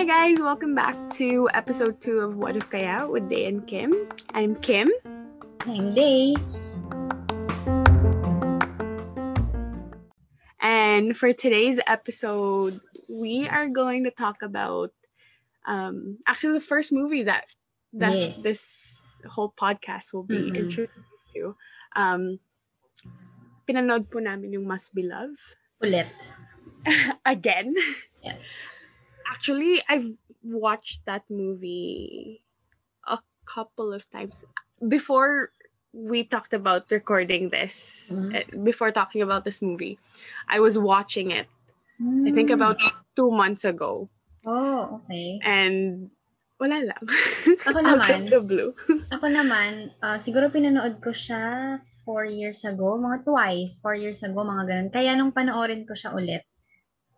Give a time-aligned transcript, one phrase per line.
[0.00, 4.08] Hi guys, welcome back to episode 2 of What If Kaya with Day and Kim.
[4.32, 4.88] I'm Kim.
[5.68, 6.32] I'm Day.
[10.56, 12.80] And for today's episode,
[13.12, 14.96] we are going to talk about
[15.68, 17.44] um actually the first movie that
[17.92, 18.40] that Yes.
[18.40, 18.62] this
[19.28, 20.56] whole podcast will be Mm-mm.
[20.56, 21.52] introduced to.
[21.92, 22.40] Um
[23.68, 25.36] pinanood po namin yung Must Be Love
[25.84, 26.08] Ulit.
[27.28, 27.76] again.
[28.24, 28.40] Yes.
[29.30, 30.10] Actually, I've
[30.42, 32.42] watched that movie
[33.06, 34.44] a couple of times
[34.82, 35.52] before
[35.92, 38.10] we talked about recording this.
[38.10, 38.30] Mhm.
[38.34, 39.98] eh, Before talking about this movie,
[40.48, 41.46] I was watching it.
[42.00, 42.56] I think Mm.
[42.56, 42.80] about
[43.14, 44.08] two months ago,
[44.48, 45.36] Oh, okay.
[45.44, 46.08] and
[46.56, 47.02] wala lang.
[47.04, 48.30] Ako Out of naman.
[48.32, 48.70] the blue.
[49.14, 51.76] Ako naman, ah, siguro pinanood ko siya
[52.08, 54.88] four years ago, mga twice, four years ago, mga ganun.
[54.88, 56.40] Kaya nung panoorin ko siya ulit,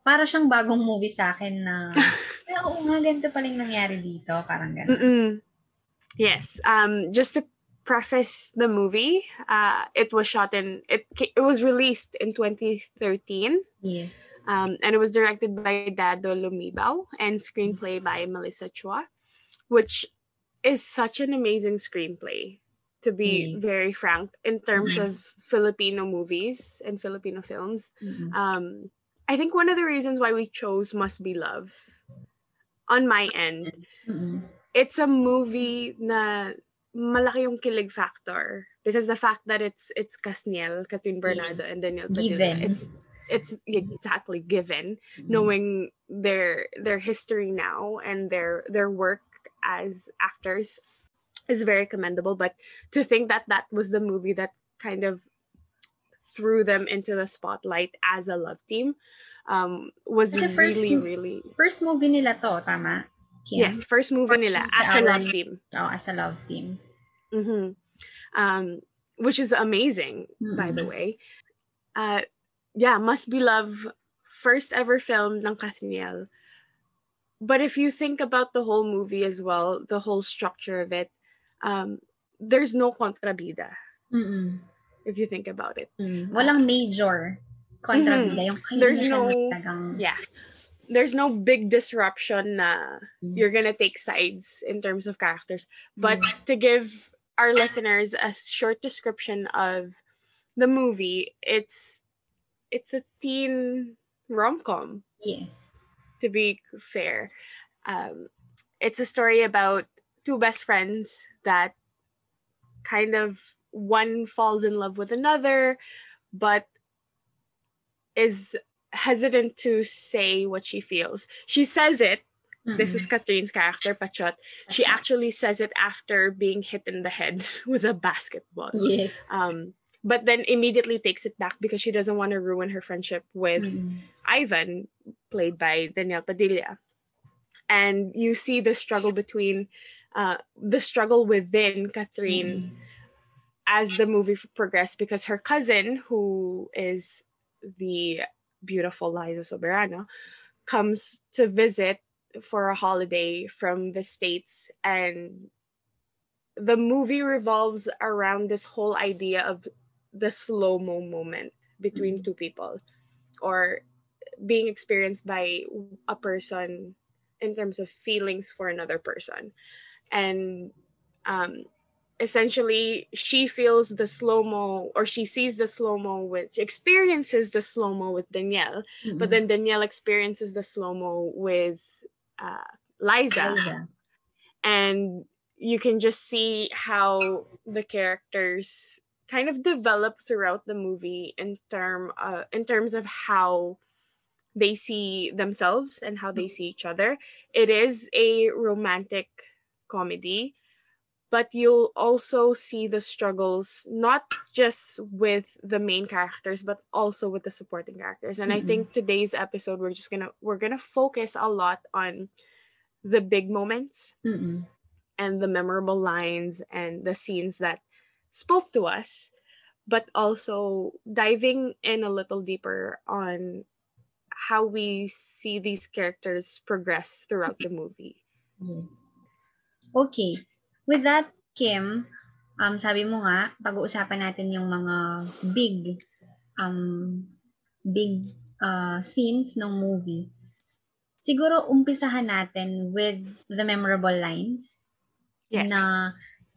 [0.03, 1.77] para siyang bagong movie sa akin na,
[2.49, 4.91] "Ay, oo nga, ganito paling nangyari dito, parang ganun.
[4.99, 5.29] Mm-mm.
[6.19, 6.61] Yes.
[6.67, 7.09] Um.
[7.15, 7.47] Just to
[7.83, 11.07] preface the movie, uh, it was shot in it.
[11.19, 13.63] It was released in 2013.
[13.81, 14.13] Yes.
[14.47, 19.07] Um, and it was directed by Dado Lumibao and screenplay by Melissa Chua,
[19.71, 20.05] which
[20.67, 22.59] is such an amazing screenplay.
[23.03, 23.59] To be Mm.
[23.59, 25.11] very frank, in terms Mhm.
[25.11, 28.31] of Filipino movies and Filipino films, Mm-mm.
[28.31, 28.91] um,
[29.33, 31.73] I think one of the reasons why we chose Must Be Love,
[32.85, 34.45] on my end, Mm-mm.
[34.75, 36.53] it's a movie na
[36.93, 42.13] malaki yung kilig factor because the fact that it's it's Kathniel, Catherine Bernardo, and Daniel
[42.13, 42.85] Padilla, it's
[43.33, 45.33] it's exactly given Mm-mm.
[45.33, 49.25] knowing their their history now and their their work
[49.65, 50.77] as actors
[51.49, 52.55] is very commendable but
[52.93, 55.32] to think that that was the movie that kind of
[56.35, 58.95] threw them into the spotlight as a love team
[59.49, 63.07] um was first really really First movie nila to, tama?
[63.49, 63.61] Kim?
[63.61, 66.79] yes first movie nila as a love team Oh, as a love team.
[67.33, 67.71] hmm
[68.37, 68.81] Um,
[69.19, 70.87] which is amazing, by the Mhm.
[70.87, 71.19] way.
[71.97, 72.23] Uh,
[72.75, 73.87] yeah, Must Be Love,
[74.29, 76.27] first ever film ng Kathniel.
[77.41, 81.11] But if you think about the whole movie as well, the whole structure of it,
[81.63, 82.01] um,
[82.41, 83.77] there's no kontrabida,
[84.13, 84.61] Mm-mm.
[85.05, 85.91] If you think about it.
[86.01, 86.31] Mm.
[86.31, 87.39] Walang major
[87.83, 88.51] kontrabida.
[88.51, 88.79] Mm-hmm.
[88.79, 89.51] There's no-.
[89.99, 90.17] Yeah.
[90.89, 93.37] There's no big disruption na Mm.
[93.39, 95.67] you're gonna take sides in terms of characters.
[95.97, 96.45] But Mm.
[96.47, 100.03] to give our listeners a short description of
[100.57, 102.05] the movie, it's
[102.71, 103.97] it's a teen
[104.29, 105.05] rom com.
[105.21, 105.71] Yes.
[106.21, 107.31] To be fair,
[107.87, 108.29] um,
[108.81, 109.87] it's a story about
[110.25, 111.75] two best friends that
[112.85, 115.79] kind of one falls in love with another,
[116.33, 116.67] but
[118.15, 118.57] is
[118.93, 121.27] hesitant to say what she feels.
[121.47, 122.21] She says it
[122.65, 124.35] this is Katrine's character, Pachot.
[124.71, 128.71] She actually says it after being hit in the head with a basketball.
[128.75, 129.13] Yes.
[129.31, 129.75] Um,
[130.05, 133.63] but then immediately takes it back because she doesn't want to ruin her friendship with
[133.63, 133.99] Mm.
[134.25, 134.89] Ivan,
[135.31, 136.79] played by Daniel Padilla.
[137.69, 139.69] And you see the struggle between,
[140.15, 142.71] uh, the struggle within Catherine Mm.
[143.73, 147.25] As the movie progressed because her cousin, who is
[147.79, 148.21] the
[148.65, 150.07] beautiful Liza Soberano,
[150.67, 152.01] comes to visit
[152.43, 154.71] for a holiday from the States.
[154.85, 155.51] And
[156.57, 159.67] the movie revolves around this whole idea of
[160.13, 162.25] the slow mo moment between Mhm.
[162.25, 162.79] two people
[163.43, 163.83] or
[164.47, 165.65] being experienced by
[166.09, 166.97] a person
[167.41, 169.53] in terms of feelings for another person.
[170.13, 170.73] And
[171.27, 171.65] um,
[172.23, 177.61] essentially she feels the slow mo or she sees the slow mo which experiences the
[177.61, 178.85] slow mo with Danielle,
[179.19, 181.83] but then Danielle experiences the slow mo with
[182.39, 183.89] uh, Liza, Liza.
[184.63, 185.25] and
[185.59, 192.13] you can just see how the characters kind of develop throughout the movie in term
[192.23, 193.79] uh, in terms of how
[194.55, 197.19] they see themselves and how they see each other.
[197.53, 199.29] It is a romantic
[199.89, 200.55] comedy,
[201.33, 207.45] but you'll also see the struggles not just with the main characters but also with
[207.45, 208.39] the supporting characters.
[208.39, 208.63] And I Mhm.
[208.63, 212.31] think today's episode we're just to we're to focus a lot on
[213.05, 214.67] the big moments Mm-mm.
[215.19, 217.81] and the memorable lines and the scenes that
[218.31, 219.31] spoke to us,
[219.87, 223.65] but also diving in a little deeper on
[224.31, 228.25] how we see these characters progress throughout the movie.
[228.61, 229.17] Yes.
[229.95, 230.45] Okay.
[230.93, 232.05] With that, Kim,
[232.61, 234.97] um, sabi mo nga, pag-uusapan natin yung mga
[235.57, 236.05] big,
[236.61, 237.25] um,
[237.81, 238.29] big
[238.61, 240.29] uh, scenes ng movie.
[241.23, 244.91] siguro umpisahan natin with the memorable lines
[245.53, 245.71] Yes.
[245.71, 246.11] na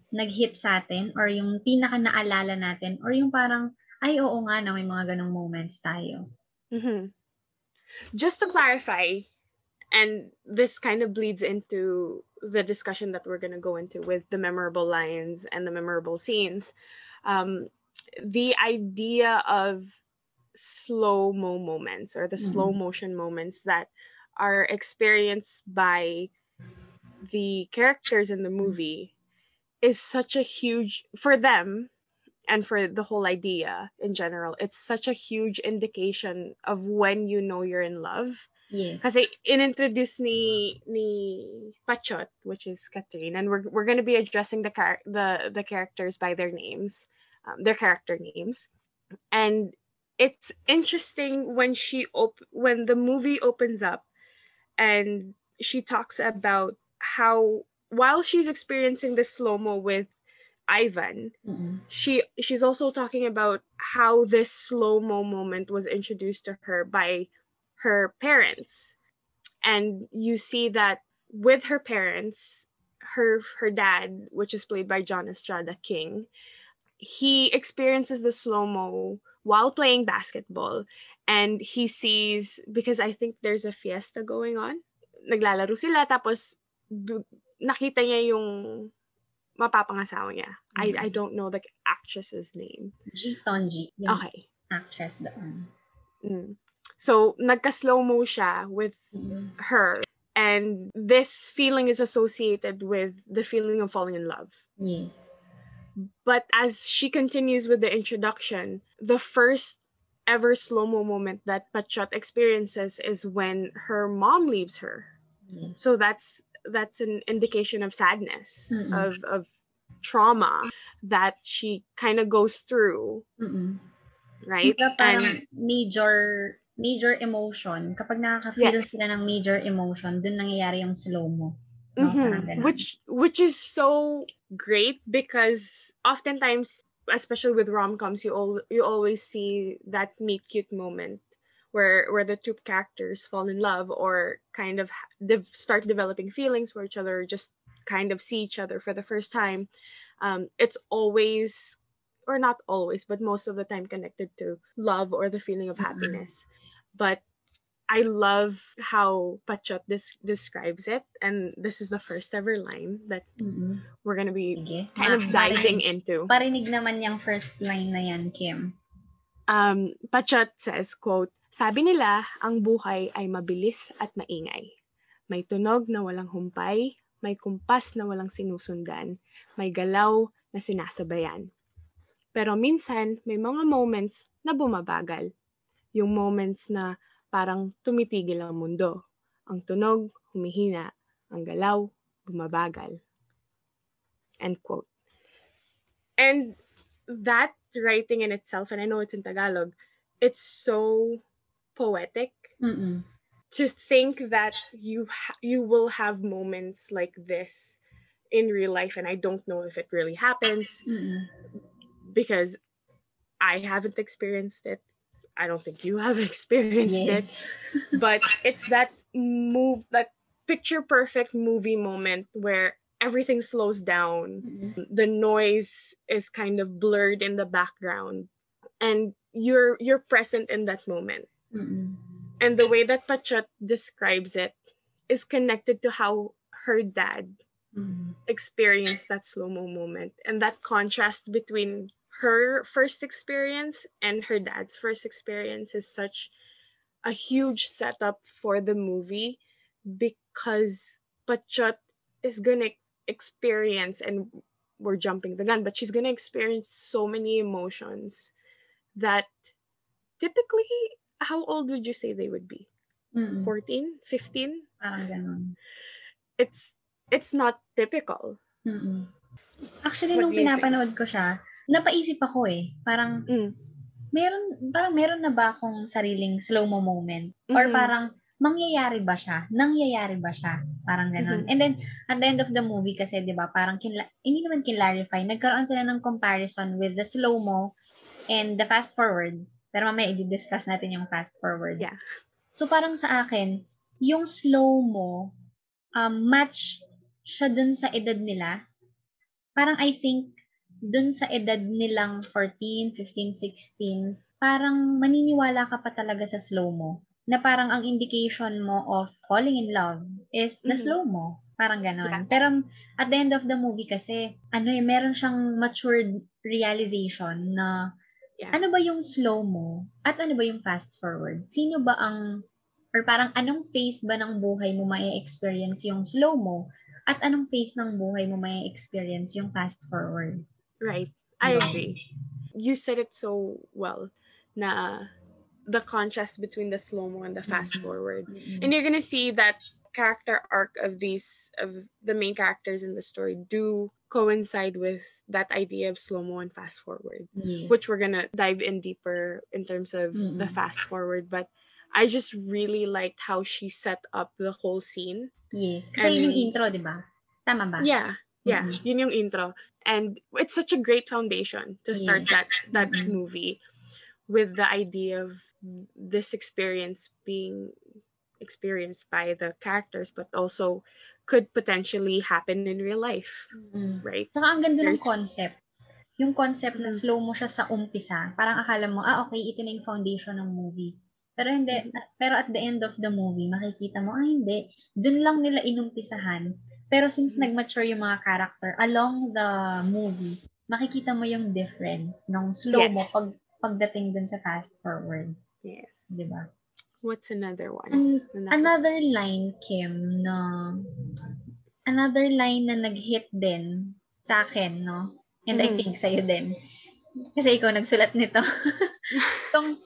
[0.10, 4.74] nag-hit sa atin or yung pinaka naalala natin or yung parang, ay oo nga na
[4.74, 6.34] may mga ganong moments tayo.
[6.74, 7.14] hmm
[8.16, 9.22] Just to clarify,
[9.95, 14.30] and this kind of bleeds into the discussion that we're going to go into with
[14.31, 16.74] the memorable lines and the memorable scenes.
[17.25, 17.69] Um,
[18.24, 20.01] the idea of
[20.56, 22.74] slow mo moments or the slow Mhm.
[22.74, 23.89] motion moments that
[24.38, 26.30] are experienced by
[27.31, 29.15] the characters in the movie
[29.81, 31.89] is such a huge for them
[32.47, 37.42] and for the whole idea in general it's such a huge indication of when you
[37.42, 39.00] know you're in love Yes.
[39.00, 40.39] kasi inintroduce ni
[40.83, 41.07] ni
[41.88, 45.63] Pachot which is Catherine and we're we're going to be addressing the char- the the
[45.63, 47.07] characters by their names
[47.48, 48.68] um, their character names
[49.31, 49.74] and
[50.19, 54.04] it's interesting when she op- when the movie opens up
[54.78, 56.75] and she talks about
[57.16, 60.07] how while she's experiencing this slow-mo with
[60.68, 61.80] Ivan Mm-mm.
[61.88, 63.62] she she's also talking about
[63.95, 67.28] how this slow-mo moment was introduced to her by
[67.83, 68.95] her parents
[69.63, 71.00] and you see that
[71.31, 72.68] with her parents
[73.16, 76.25] her her dad which is played by John Estrada King
[76.98, 80.86] he experiences the slow-mo while playing basketball
[81.27, 84.81] and he sees because I think there's a fiesta going on
[85.30, 86.56] naglalaro sila tapos
[86.89, 87.25] b-
[87.62, 88.89] nakita niya yung
[89.60, 93.38] mapapangasawa niya I I don't know the actress's name G.
[93.45, 95.69] Tonji, yung okay actress doon.
[96.25, 96.57] Mm.
[96.97, 99.51] So, nagka-slow-mo siya with Mm.
[99.71, 100.01] her.
[100.36, 104.51] And this feeling is associated with the feeling of falling in love.
[104.77, 105.36] Yes.
[106.25, 109.80] But as she continues with the introduction, the first
[110.27, 115.06] ever slow-mo moment that Pachot experiences is when her mom leaves her.
[115.47, 115.71] yes.
[115.75, 118.92] So that's that's an indication of sadness, Mm-mm.
[118.94, 119.47] of of
[120.01, 120.71] trauma
[121.03, 123.80] that she kind of goes through, Mm-mm.
[124.45, 124.75] right?
[124.75, 127.95] Kumbaga parang And major major emotion.
[127.95, 128.92] Kapag nakaka-feel Yes.
[128.92, 131.56] sila ng major emotion, dun nangyayari yung slow-mo.
[131.95, 132.60] No, Mhm.
[132.63, 134.25] Which which is so
[134.57, 140.72] great because oftentimes, especially with rom coms, you all you always see that meet cute
[140.75, 141.22] moment
[141.72, 144.92] where where the two characters fall in love or kind of
[145.24, 147.54] de- start developing feelings for each other, or just
[147.88, 149.69] kind of see each other for the first time.
[150.19, 151.78] Um, it's always
[152.27, 155.77] or not always, but most of the time connected to love or the feeling of
[155.77, 155.86] Mhm.
[155.86, 156.45] happiness.
[156.92, 157.22] But
[157.86, 163.30] I love how Pachot des- describes it, and this is the first ever line that
[163.38, 163.86] Mm-mm.
[164.01, 164.89] we're gonna be Sige.
[164.98, 166.25] kind of diving marinig- into.
[166.25, 168.74] Parinig naman yung first line na yan, Kim.
[169.45, 174.75] Um, Pachot says, quote, Sabi nila, ang buhay ay mabilis at maingay.
[175.30, 179.21] May tunog na walang humpay, may kumpas na walang sinusundan,
[179.56, 181.55] may galaw na sinasabayan.
[182.36, 184.16] Pero minsan, may mga moments
[184.46, 185.26] na bumabagal.
[185.98, 186.86] Yung moments na
[187.34, 189.08] parang tumitigil ang mundo.
[189.50, 190.02] Ang tunog,
[190.32, 190.86] humihina.
[191.34, 191.80] Ang galaw,
[192.28, 192.92] bumabagal.
[194.40, 194.88] End quote.
[196.18, 196.56] And
[197.08, 199.74] that writing in itself, and I know it's in Tagalog,
[200.22, 201.22] it's so
[201.76, 202.31] poetic
[202.62, 203.04] Mm-mm.
[203.52, 207.78] to think that you ha- you will have moments like this
[208.31, 211.30] in real life, and I don't know if it really happens Mm-mm.
[212.16, 212.57] Because
[213.40, 214.81] I haven't experienced it.
[215.38, 217.26] I don't think you have experienced it,
[218.00, 220.16] but it's that move, that
[220.48, 224.86] picture perfect movie moment where everything slows down Mm-mm.
[224.90, 228.30] the noise is kind of blurred in the background
[228.80, 231.95] and you're you're present in that moment Mm-mm.
[232.40, 234.56] and the way that Pachot describes it
[235.10, 236.34] is connected to how
[236.66, 237.36] her dad
[237.78, 238.16] Mm-mm.
[238.28, 241.92] experienced that slow-mo moment and that contrast between
[242.22, 246.30] her first experience and her dad's first experience is such
[247.06, 249.40] a huge setup for the movie
[249.86, 251.78] because Pachot
[252.24, 252.72] is gonna
[253.07, 254.31] experience and
[254.80, 258.31] we're jumping the gun but she's gonna experience so many emotions
[258.95, 259.26] that
[260.19, 262.68] typically how old would you say they would be
[263.16, 263.44] Mm-mm.
[263.45, 265.42] 14 15 Parang ganun.
[266.38, 266.76] it's
[267.12, 269.07] it's not typical Mm-mm.
[269.86, 270.57] Actually, What nung do you think?
[270.57, 272.74] pinapanood ko siya, napaisip ako eh.
[272.81, 273.50] Parang, Mm.
[274.14, 277.34] meron, parang meron na ba akong sariling slow-mo moment?
[277.52, 277.74] Or Mhm.
[277.74, 278.06] parang,
[278.36, 279.48] mangyayari ba siya?
[279.48, 280.60] Nangyayari ba siya?
[280.84, 281.48] Parang ganun.
[281.48, 281.50] Mhm.
[281.50, 281.74] And then,
[282.12, 285.66] at the end of the movie kasi, di ba, parang, kinla- hindi naman kinlarify, nagkaroon
[285.66, 287.74] sila ng comparison with the slow-mo
[288.28, 289.40] and the fast forward.
[289.72, 291.80] Pero mamaya, i-discuss natin yung fast forward.
[291.80, 291.95] Yeah.
[292.56, 293.64] So, parang sa akin,
[294.00, 295.31] yung slow mo,
[295.95, 296.84] um, match
[297.24, 298.68] siya dun sa edad nila.
[299.56, 300.34] Parang I think,
[300.85, 307.01] dun sa edad nilang 14, 15, 16, parang maniniwala ka pa talaga sa slow mo.
[307.25, 310.83] Na parang ang indication mo of falling in love is the Mhm.
[310.85, 311.42] slow mo.
[311.57, 312.06] Parang ganon.
[312.11, 312.23] Yeah.
[312.30, 312.45] Pero
[313.01, 317.95] at the end of the movie kasi, ano eh, meron siyang matured realization na
[318.35, 318.51] Yeah.
[318.51, 321.47] ano ba yung slow mo at ano ba yung fast forward?
[321.47, 322.44] Sino ba ang,
[322.92, 326.68] or parang anong phase ba ng buhay mo may experience yung slow mo
[327.07, 330.44] at anong phase ng buhay mo may experience yung fast forward?
[330.82, 331.10] Right.
[331.42, 332.02] I agree.
[332.54, 334.10] You said it so well
[334.56, 335.12] na
[335.68, 337.84] the contrast between the slow-mo and the fast mm-hmm.
[337.84, 338.26] forward.
[338.28, 338.64] Mm-hmm.
[338.64, 339.58] And you're gonna see that
[339.94, 345.50] character arc of these of the main characters in the story do coincide with that
[345.52, 347.28] idea of slow-mo and fast forward.
[347.34, 347.70] yes.
[347.70, 350.52] Which we're gonna dive in deeper in terms of the Mm-mm.
[350.52, 351.30] fast forward.
[351.30, 351.50] But
[351.94, 355.32] I just really liked how she set up the whole scene.
[355.52, 355.90] yes.
[355.92, 357.04] Kasi yun yung and- intro, di ba?
[357.48, 357.80] Tama ba?
[357.84, 358.20] Yeah.
[358.45, 358.80] Yeah, Mm-mm.
[358.85, 359.57] yun yung intro.
[359.85, 362.31] And it's such a great foundation to start Yes.
[362.31, 363.09] that that Mm-mm.
[363.09, 363.57] movie
[364.25, 365.42] with the idea of
[365.94, 367.73] this experience being
[368.37, 370.85] experienced by the characters but also
[371.25, 374.06] could potentially happen in real life, Mm.
[374.06, 374.30] right?
[374.30, 375.57] Saka ang ganda ng There's- concept.
[376.21, 376.97] Yung concept na Mm.
[377.02, 378.31] slow mo siya sa umpisa.
[378.37, 380.94] Parang akala mo, ah, okay, ito na yung foundation ng movie.
[381.33, 382.16] Pero hindi, Mm-hmm.
[382.16, 384.69] pero at the end of the movie, makikita mo, ah, hindi.
[384.94, 386.54] Doon lang nila inumpisahan.
[386.85, 387.42] Pero since Mhm.
[387.49, 389.49] nag-mature yung mga character along the
[389.83, 393.11] movie, makikita mo yung difference ng slow mo Yes.
[393.11, 393.27] pag
[393.57, 395.33] pagdating dun sa fast forward.
[395.65, 396.06] Yes.
[396.06, 396.45] Di ba?
[397.01, 397.89] What's another one?
[397.89, 400.35] An- na naki- another line, Kim, na
[401.83, 405.18] another line na nag-hit din sa akin, no?
[405.45, 405.77] And I Mhm.
[405.77, 406.54] think sa'yo din.
[407.33, 408.37] Kasi ikaw nagsulat nito.
[409.49, 409.77] Itong,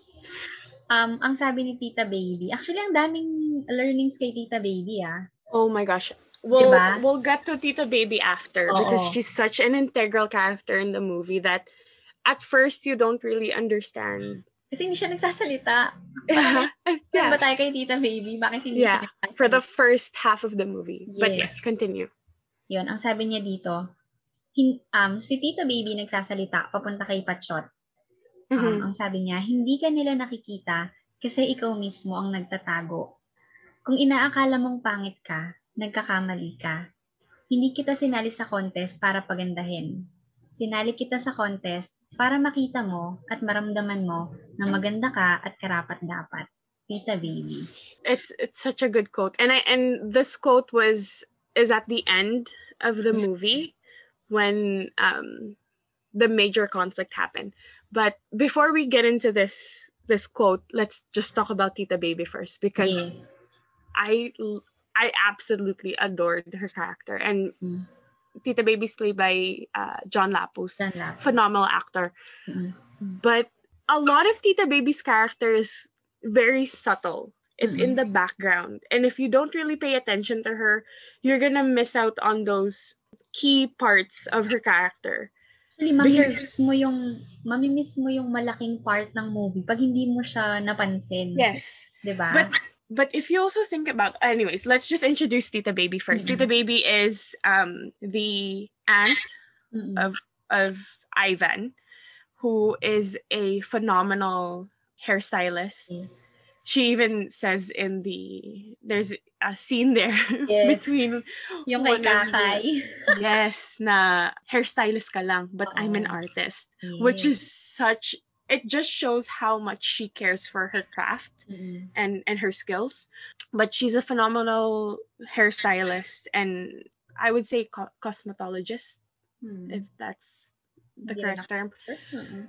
[0.88, 3.30] um, ang sabi ni Tita Baby, actually, ang daming
[3.68, 5.28] learnings kay Tita Baby, ah.
[5.52, 6.12] Oh my gosh.
[6.40, 7.04] We'll Diba?
[7.04, 9.12] we'll get to Tita Baby after because Oo.
[9.12, 11.68] she's such an integral character in the movie that
[12.24, 14.48] at first you don't really understand.
[14.72, 15.78] Kasi hindi siya nagsasalita.
[16.32, 16.70] yeah.
[17.12, 17.30] Yeah.
[17.34, 18.40] Ba tayo kay Tita Baby?
[18.40, 19.36] Bakit hindi Yeah, siya nagsasalita?
[19.36, 21.12] For the first half of the movie.
[21.20, 21.60] But Yes.
[21.60, 22.08] yes, continue.
[22.72, 23.92] Yun, ang sabi niya dito,
[24.56, 27.68] hin, um, si Tita Baby nagsasalita papunta kay Patshot.
[28.48, 28.78] Um, Mhm.
[28.88, 30.88] ang sabi niya, hindi ka nila nakikita
[31.20, 33.20] kasi ikaw mismo ang nagtatago.
[33.84, 36.92] Kung inaakala mong pangit ka, nagkakamali ka.
[37.48, 40.04] Hindi kita sinali sa contest para pagandahin.
[40.52, 46.04] Sinali kita sa contest para makita mo at maramdaman mo na maganda ka at karapat
[46.04, 46.52] dapat.
[46.90, 47.70] Tita Baby.
[48.02, 49.38] It's it's such a good quote.
[49.38, 51.22] And I and this quote was
[51.54, 52.50] is at the end
[52.82, 53.78] of the movie
[54.28, 55.56] when um
[56.10, 57.54] the major conflict happened.
[57.94, 62.58] But before we get into this this quote, let's just talk about Tita Baby first
[62.58, 63.30] because Yes.
[63.94, 64.34] I
[64.96, 67.88] I absolutely adored her character and Mm.
[68.46, 71.20] Tita Baby's played by uh, John Lapus, John Lapus.
[71.20, 72.14] phenomenal actor.
[72.48, 72.74] Mm.
[73.02, 73.50] But
[73.90, 75.90] a lot of Tita Baby's character is
[76.24, 77.34] very subtle.
[77.60, 80.88] It's in the background, and if you don't really pay attention to her,
[81.20, 82.96] you're gonna miss out on those
[83.36, 85.36] key parts of her character.
[85.76, 86.98] Actually, Because- mamimiss mo yung
[87.44, 91.36] mamimiss mo yung malaking part ng movie pag hindi mo siya napansin.
[91.36, 92.32] Yes, 'Di ba?
[92.32, 92.56] but
[92.90, 96.28] but if you also think about anyways let's just introduce tita baby 1st Mm-mm.
[96.34, 99.20] tita baby is um the aunt
[99.74, 99.94] Mm-mm.
[99.98, 100.18] of
[100.50, 100.78] of
[101.16, 101.74] ivan
[102.42, 104.70] who is a phenomenal
[105.06, 106.08] hairstylist Yes.
[106.64, 110.12] she even says in the there's a scene there
[110.50, 110.68] Yes.
[110.68, 111.24] between
[111.66, 112.62] yung kay of the- Kakay.
[113.22, 116.26] yes na hairstylist ka lang but i'm an Oo.
[116.26, 116.68] artist
[117.00, 118.16] which is such
[118.50, 121.90] it just shows how much she cares for her craft Mm-mm.
[121.96, 123.08] and and her skills
[123.54, 124.98] but she's a phenomenal
[125.36, 126.84] hairstylist and
[127.20, 128.98] i would say co- cosmetologist
[129.44, 129.72] Mm.
[129.72, 130.52] if that's
[130.98, 131.72] the Hindi correct term
[132.12, 132.48] Mm-mm.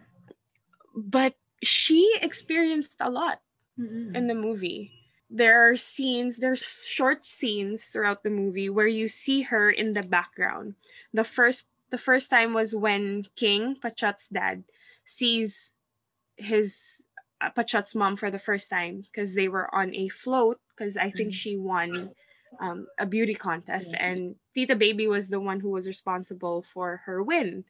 [0.95, 3.41] but she experienced a lot
[3.79, 4.15] Mm-mm.
[4.17, 4.93] in the movie
[5.31, 10.03] there are scenes there's short scenes throughout the movie where you see her in the
[10.03, 10.75] background
[11.13, 14.65] the first the first time was when king pachot's dad
[15.05, 15.77] sees
[16.41, 17.07] his
[17.41, 21.11] uh, pachot's mom for the first time because they were on a float because i
[21.11, 21.35] think Mhm.
[21.35, 22.13] she won
[22.61, 24.07] um, a beauty contest Yeah.
[24.13, 27.65] and tita baby was the one who was responsible for her win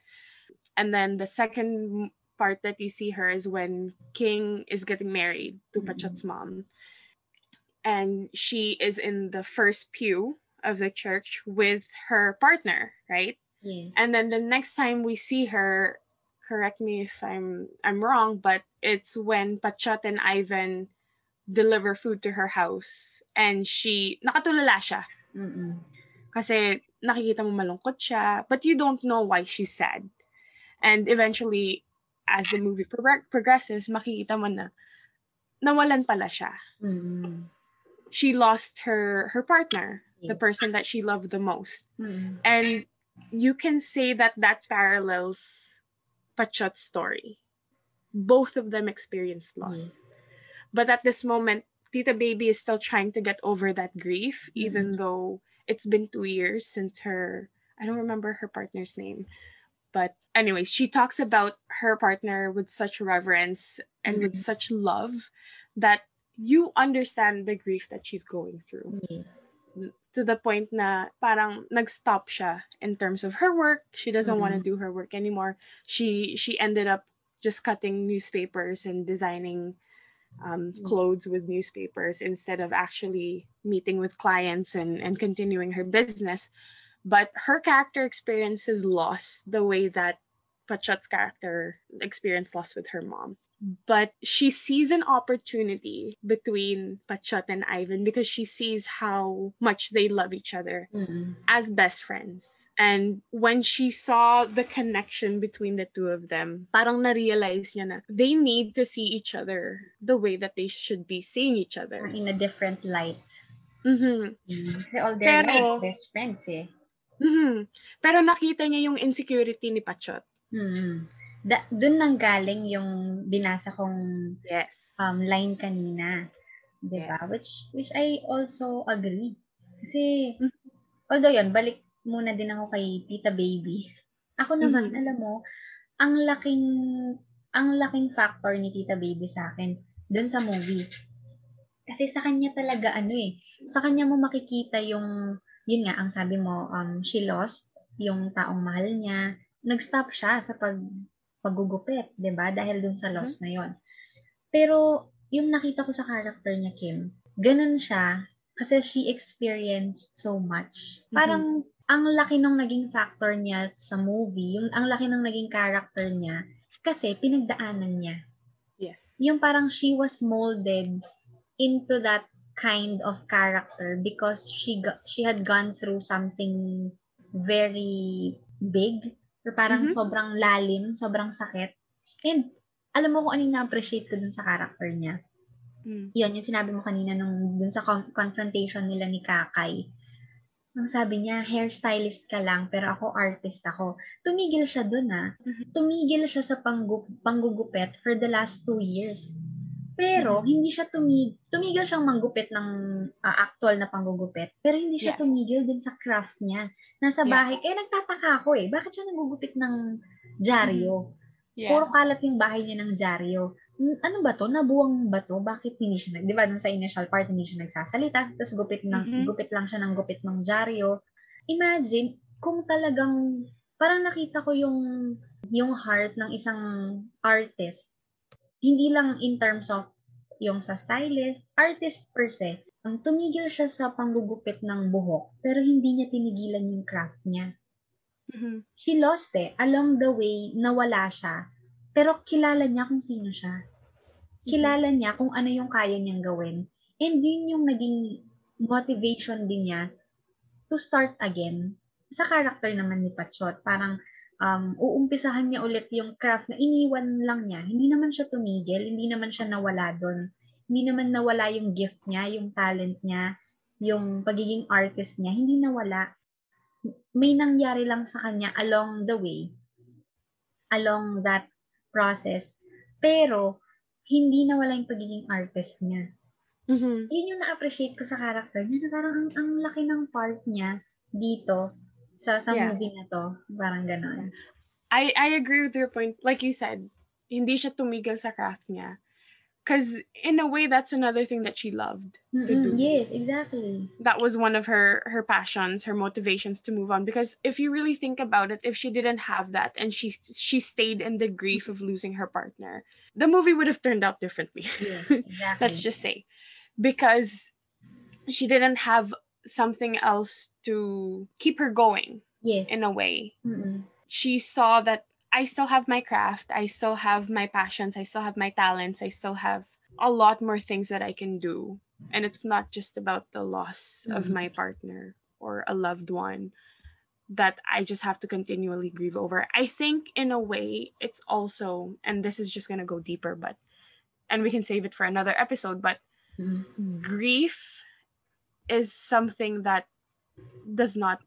[0.77, 5.61] and then the second part that you see her is when king is getting married
[5.75, 5.87] to Mhm.
[5.87, 6.67] pachot's mom
[7.85, 13.93] and she is in the first pew of the church with her partner right Yes.
[13.97, 15.99] and then the next time we see her
[16.50, 20.90] correct me if i'm i'm wrong but it's when pachot and ivan
[21.52, 25.02] deliver food to her house and she nakatulala siya.
[25.35, 25.83] Mm-mm.
[26.30, 30.07] Kasi nakikita mo malungkot siya, but you don't know why she's sad.
[30.80, 31.83] And eventually,
[32.30, 34.71] as the movie prog- progresses, makikita mo na
[35.59, 36.54] nawalan pala siya.
[36.78, 37.50] Mm-mm.
[38.11, 41.87] She lost her her partner, the person that she loved the most.
[41.99, 42.42] Mm-mm.
[42.42, 42.87] And
[43.30, 45.79] you can say that that parallels
[46.40, 47.37] Pachot's story.
[48.16, 50.00] Both of them experienced loss.
[50.00, 50.23] Yes.
[50.73, 54.64] But at this moment, Tita Baby is still trying to get over that grief, mm.
[54.64, 59.26] even though it's been two years since her, I don't remember her partner's name.
[59.92, 64.47] But, anyways, she talks about her partner with such reverence and with Mhm.
[64.47, 65.30] such love
[65.76, 66.06] that
[66.38, 69.26] you understand the grief that she's going through Yes.
[70.14, 73.87] To the point na parang nag-stop siya in terms of her work.
[73.95, 75.57] She doesn't want to do her work anymore.
[75.87, 77.07] She she ended up
[77.43, 79.76] just cutting newspapers and designing
[80.45, 80.85] um, Mm.
[80.85, 86.50] clothes with newspapers instead of actually meeting with clients and, and continuing her business.
[87.05, 90.19] But her character experiences loss the way that
[90.71, 93.35] Pachot's character experienced loss with her mom.
[93.91, 100.07] But she sees an opportunity between Pachot and Ivan because she sees how much they
[100.09, 101.35] love each other Mm-mm.
[101.50, 102.71] as best friends.
[102.79, 107.97] And when she saw the connection between the two of them, parang na-realize niya na
[108.09, 112.07] they need to see each other the way that they should be seeing each other.
[112.07, 113.19] In a different light.
[113.85, 114.37] Mhm.
[114.47, 116.69] Kasi all their Pero- lives, best friends eh.
[117.21, 117.69] Mhm.
[118.00, 120.25] Pero nakita niya yung insecurity ni Pachot.
[120.50, 121.07] Mm.
[121.40, 122.90] Da- doon nang galing yung
[123.25, 123.97] binasa kong
[124.45, 124.99] Yes.
[125.00, 126.28] um, line kanina.
[126.80, 127.16] Diba?
[127.16, 127.30] Yes.
[127.30, 129.37] Which, which I also agree.
[129.80, 130.52] Kasi, Mhm.
[131.09, 133.88] although yun, balik muna din ako kay Tita Baby.
[134.40, 134.97] Ako naman, Mhm.
[134.97, 135.45] alam mo,
[135.97, 136.64] ang laking,
[137.52, 139.76] ang laking factor ni Tita Baby sa akin
[140.09, 140.88] dun sa movie.
[141.85, 143.37] Kasi sa kanya talaga, ano eh,
[143.69, 147.69] sa kanya mo makikita yung, yun nga, ang sabi mo, um, she lost
[148.00, 149.36] yung taong mahal niya.
[149.64, 150.80] Nag-stop siya sa pag,
[151.40, 153.70] paggugupit, 'di ba Dahil dun sa loss na yon
[154.52, 158.26] Pero, yung nakita ko sa character niya, Kim, ganun siya,
[158.58, 161.06] kasi she experienced so much.
[161.14, 166.06] Parang, ang laki nung naging factor niya sa movie, yung ang laki nung naging character
[166.10, 166.46] niya,
[166.82, 168.16] kasi pinagdaanan niya.
[168.80, 169.16] Yes.
[169.20, 171.04] Yung parang she was molded
[171.60, 172.25] into that
[172.56, 176.88] kind of character because she got, she had gone through something
[177.32, 179.93] very big or parang Mhm.
[179.93, 181.71] sobrang lalim, sobrang sakit.
[182.25, 182.53] And
[182.93, 185.23] alam mo kung ano yung na-appreciate ko dun sa character niya.
[185.81, 186.13] Mm.
[186.13, 189.89] Yun, yung sinabi mo kanina nung dun sa con- confrontation nila ni Kakay.
[190.71, 193.97] Ang sabi niya, hairstylist ka lang, pero ako artist ako.
[194.23, 195.35] Tumigil siya dun ah.
[195.41, 195.73] Mhm.
[195.73, 199.35] Tumigil siya sa panggu- panggugupit for the last two years.
[200.00, 202.69] Pero, hindi siya tumig tumigil siyang manggupit ng
[203.21, 204.56] ah, actual na panggugupit.
[204.60, 205.21] Pero hindi siya Yeah.
[205.21, 206.73] tumigil din sa craft niya.
[206.99, 207.30] Nasa Yeah.
[207.30, 207.54] bahay.
[207.60, 208.67] Kaya nagtataka ako eh.
[208.67, 209.75] Bakit siya nagugupit ng
[210.39, 211.13] dyaryo?
[211.58, 211.71] Yeah.
[211.76, 213.52] Puro kalat yung bahay niya ng dyaryo.
[213.80, 214.49] Ano ba to?
[214.49, 215.41] Nabuwang ba to?
[215.41, 216.25] Bakit hindi siya nag...
[216.28, 218.36] Di ba dun sa initial part, hindi siya nagsasalita.
[218.36, 219.25] Tapos gupit, ng, Mhm.
[219.25, 221.00] gupit lang siya ng gupit ng dyaryo.
[221.49, 223.45] Imagine, kung talagang...
[223.76, 224.76] Parang nakita ko yung
[225.50, 226.60] yung heart ng isang
[227.25, 227.89] artist.
[228.60, 229.88] Hindi lang in terms of
[230.40, 232.64] yung sa stylist, artist per se.
[232.84, 237.52] Ang tumigil siya sa panggugupit ng buhok, pero hindi niya tinigilan yung craft niya
[238.30, 238.62] Mhm.
[238.78, 239.58] she lost eh.
[239.58, 241.50] Along the way, nawala siya.
[241.90, 243.66] Pero kilala niya kung sino siya.
[244.46, 246.70] Kilala niya kung ano yung kaya niyang gawin.
[247.02, 248.23] And yun yung naging
[248.62, 249.90] motivation din niya
[250.70, 251.75] to start again.
[252.14, 253.99] Sa character naman ni Pachot, parang
[254.41, 257.61] um, uumpisahan niya ulit yung craft na iniwan lang niya.
[257.63, 260.33] Hindi naman siya tumigil, hindi naman siya nawala doon.
[260.67, 263.37] Hindi naman nawala yung gift niya, yung talent niya,
[263.81, 266.17] yung pagiging artist niya, hindi nawala
[267.13, 269.50] may nangyari lang sa kanya along the way,
[270.73, 271.50] along that
[271.91, 272.63] process,
[273.03, 273.59] pero
[274.07, 276.15] hindi nawala yung pagiging artist niya.
[276.71, 277.11] Mhm.
[277.11, 280.81] Yun yung na-appreciate ko sa character niya, na parang ang, ang laki ng part niya
[281.11, 281.75] dito
[282.21, 282.76] sa, sa Yeah.
[282.76, 283.41] movie na to.
[283.56, 284.28] Parang ganon.
[284.93, 286.21] I I agree with your point.
[286.21, 286.91] Like you said,
[287.33, 289.00] hindi siya tumigil sa craft niya.
[289.65, 292.19] Because in a way, that's another thing that she loved.
[292.33, 292.75] to do.
[292.75, 293.87] Yes, exactly.
[294.00, 297.04] That was one of her her passions, her motivations to move on.
[297.04, 300.59] Because if you really think about it, if she didn't have that and she she
[300.59, 302.83] stayed in the grief of losing her partner,
[303.15, 304.65] the movie would have turned out differently.
[304.67, 305.61] Yes, exactly.
[305.61, 306.25] Let's just say,
[306.80, 307.52] because
[308.28, 309.15] she didn't have
[309.47, 312.67] something else to keep her going yes.
[312.69, 313.35] in a way.
[313.47, 313.85] Mm-mm.
[314.09, 318.23] she saw that I still have my craft, I still have my passions, I still
[318.23, 319.65] have my talents, I still have
[319.99, 321.79] a lot more things that I can do.
[322.11, 324.17] And it's not just about the loss mm-hmm.
[324.17, 326.53] of my partner or a loved one
[327.29, 329.47] that I just have to continually grieve over.
[329.55, 333.37] I think in a way it's also and this is just going to go deeper
[333.37, 333.57] but
[334.29, 335.99] and we can save it for another episode but
[336.39, 337.00] mm-hmm.
[337.00, 337.79] grief
[338.71, 339.91] is something that
[340.63, 341.19] does not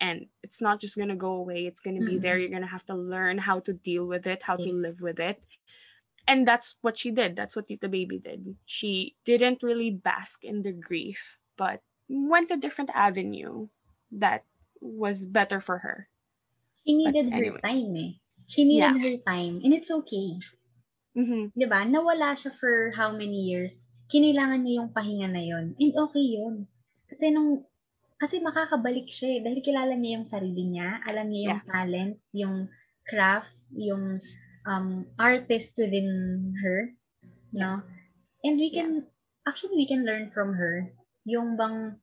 [0.00, 0.30] end.
[0.42, 1.66] It's not just going to go away.
[1.66, 2.22] It's going to be mm-hmm.
[2.22, 2.38] there.
[2.38, 5.18] You're going to have to learn how to deal with it, how to live with
[5.18, 5.42] it
[6.26, 7.36] and that's what she did.
[7.36, 8.56] That's what Tita Baby did.
[8.66, 13.68] She didn't really bask in the grief, but went a different avenue
[14.12, 14.44] that
[14.80, 16.08] was better for her.
[16.86, 18.12] She needed her time eh.
[18.46, 19.02] She needed yeah.
[19.02, 19.60] her time.
[19.62, 20.38] And it's okay.
[21.16, 21.54] Mm-hmm.
[21.58, 21.80] Diba?
[21.86, 23.86] Nawala siya for how many years.
[24.12, 25.74] Kinailangan niya yung pahinga na yon.
[25.78, 26.66] And okay yun.
[27.12, 27.68] Kasi nung
[28.16, 29.40] kasi makakabalik siya eh.
[29.42, 31.02] Dahil kilala niya yung sarili niya.
[31.04, 31.68] Alam niya yung yeah.
[31.68, 32.56] talent, yung
[33.02, 34.22] craft, yung
[34.62, 36.06] um, artist within
[36.62, 36.94] her,
[37.50, 37.82] no?
[38.46, 39.10] And we can,
[39.42, 40.94] actually, we can learn from her
[41.26, 41.98] yung bang,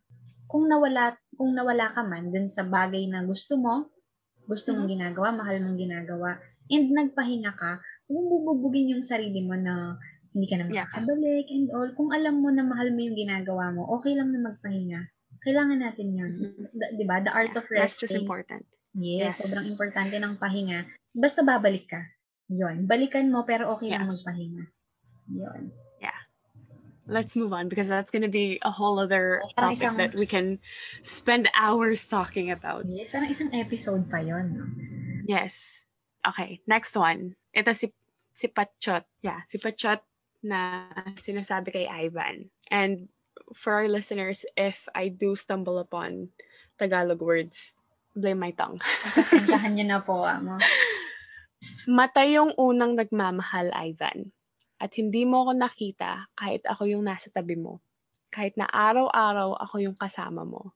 [0.51, 3.87] kung nawala, kung nawala ka man dun sa bagay na gusto mo,
[4.43, 4.95] gusto mong mm-hmm.
[4.95, 6.29] ginagawa, mahal mong ginagawa,
[6.71, 9.99] and nagpahinga ka, huwag bubugin yung sarili mo na
[10.33, 11.55] hindi ka na makakabalik yeah.
[11.57, 11.89] and all.
[11.97, 15.01] Kung alam mo na mahal mo yung ginagawa mo, okay lang na magpahinga.
[15.41, 16.31] Kailangan natin yun.
[16.37, 16.97] Mm-hmm.
[16.99, 17.23] di ba?
[17.23, 17.59] The art yeah.
[17.59, 18.03] of rest.
[18.03, 18.63] Rest is important.
[18.97, 20.85] Yes, yes, sobrang importante ng pahinga.
[21.13, 22.01] Basta babalik ka.
[22.49, 22.89] Yon.
[22.89, 24.01] Balikan mo, pero okay yeah.
[24.01, 24.63] lang magpahinga.
[25.29, 25.61] Yon.
[26.01, 26.19] Yeah.
[27.09, 30.25] Let's move on because that's going to be a whole other topic isang, that we
[30.25, 30.57] can
[31.01, 32.85] spend hours talking about.
[32.85, 34.45] Yes, parang isang episode pa yon.
[34.57, 34.65] No?
[35.25, 35.85] Yes.
[36.25, 37.37] Okay, next one.
[37.53, 37.93] Ito si
[38.33, 39.05] si Patchot.
[39.21, 40.08] Yeah, si Patchot
[40.43, 42.51] na sinasabi kay Ivan.
[42.71, 43.11] And
[43.55, 46.31] for our listeners, if I do stumble upon
[46.79, 47.75] Tagalog words,
[48.15, 48.79] blame my tongue.
[48.79, 50.59] Pasensyahan niyo na po, amo.
[51.89, 54.31] Mata yung unang nagmamahal, Ivan.
[54.79, 57.83] At hindi mo ako nakita kahit ako yung nasa tabi mo.
[58.31, 60.71] Kahit na araw-araw ako yung kasama mo.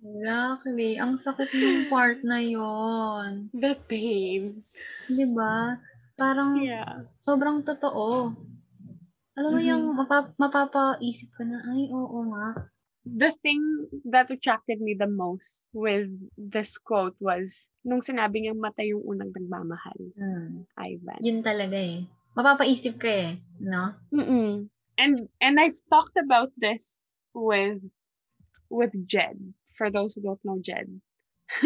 [0.00, 0.96] Exactly.
[0.96, 3.52] Ang sakit ng part na yon.
[3.52, 4.64] The pain.
[5.08, 5.76] Di ba?
[6.16, 7.04] Parang yeah.
[7.16, 8.32] sobrang totoo.
[9.36, 9.70] Alam mo mm-hmm.
[9.70, 12.72] yung mapap- mapapaisip ka na, ay, oo nga
[13.06, 18.82] the thing that attracted me the most with this quote was nung sinabi niyang mata
[18.82, 20.00] yung unang nagmamahal.
[20.18, 20.66] Hmm.
[20.74, 21.22] Ivan.
[21.22, 22.02] Yun talaga eh.
[22.34, 23.94] Mapapaisip ka eh, no?
[24.10, 24.66] Mm-mm.
[24.98, 27.78] And and I've talked about this with
[28.68, 29.38] with Jed.
[29.78, 30.90] For those who don't know Jed.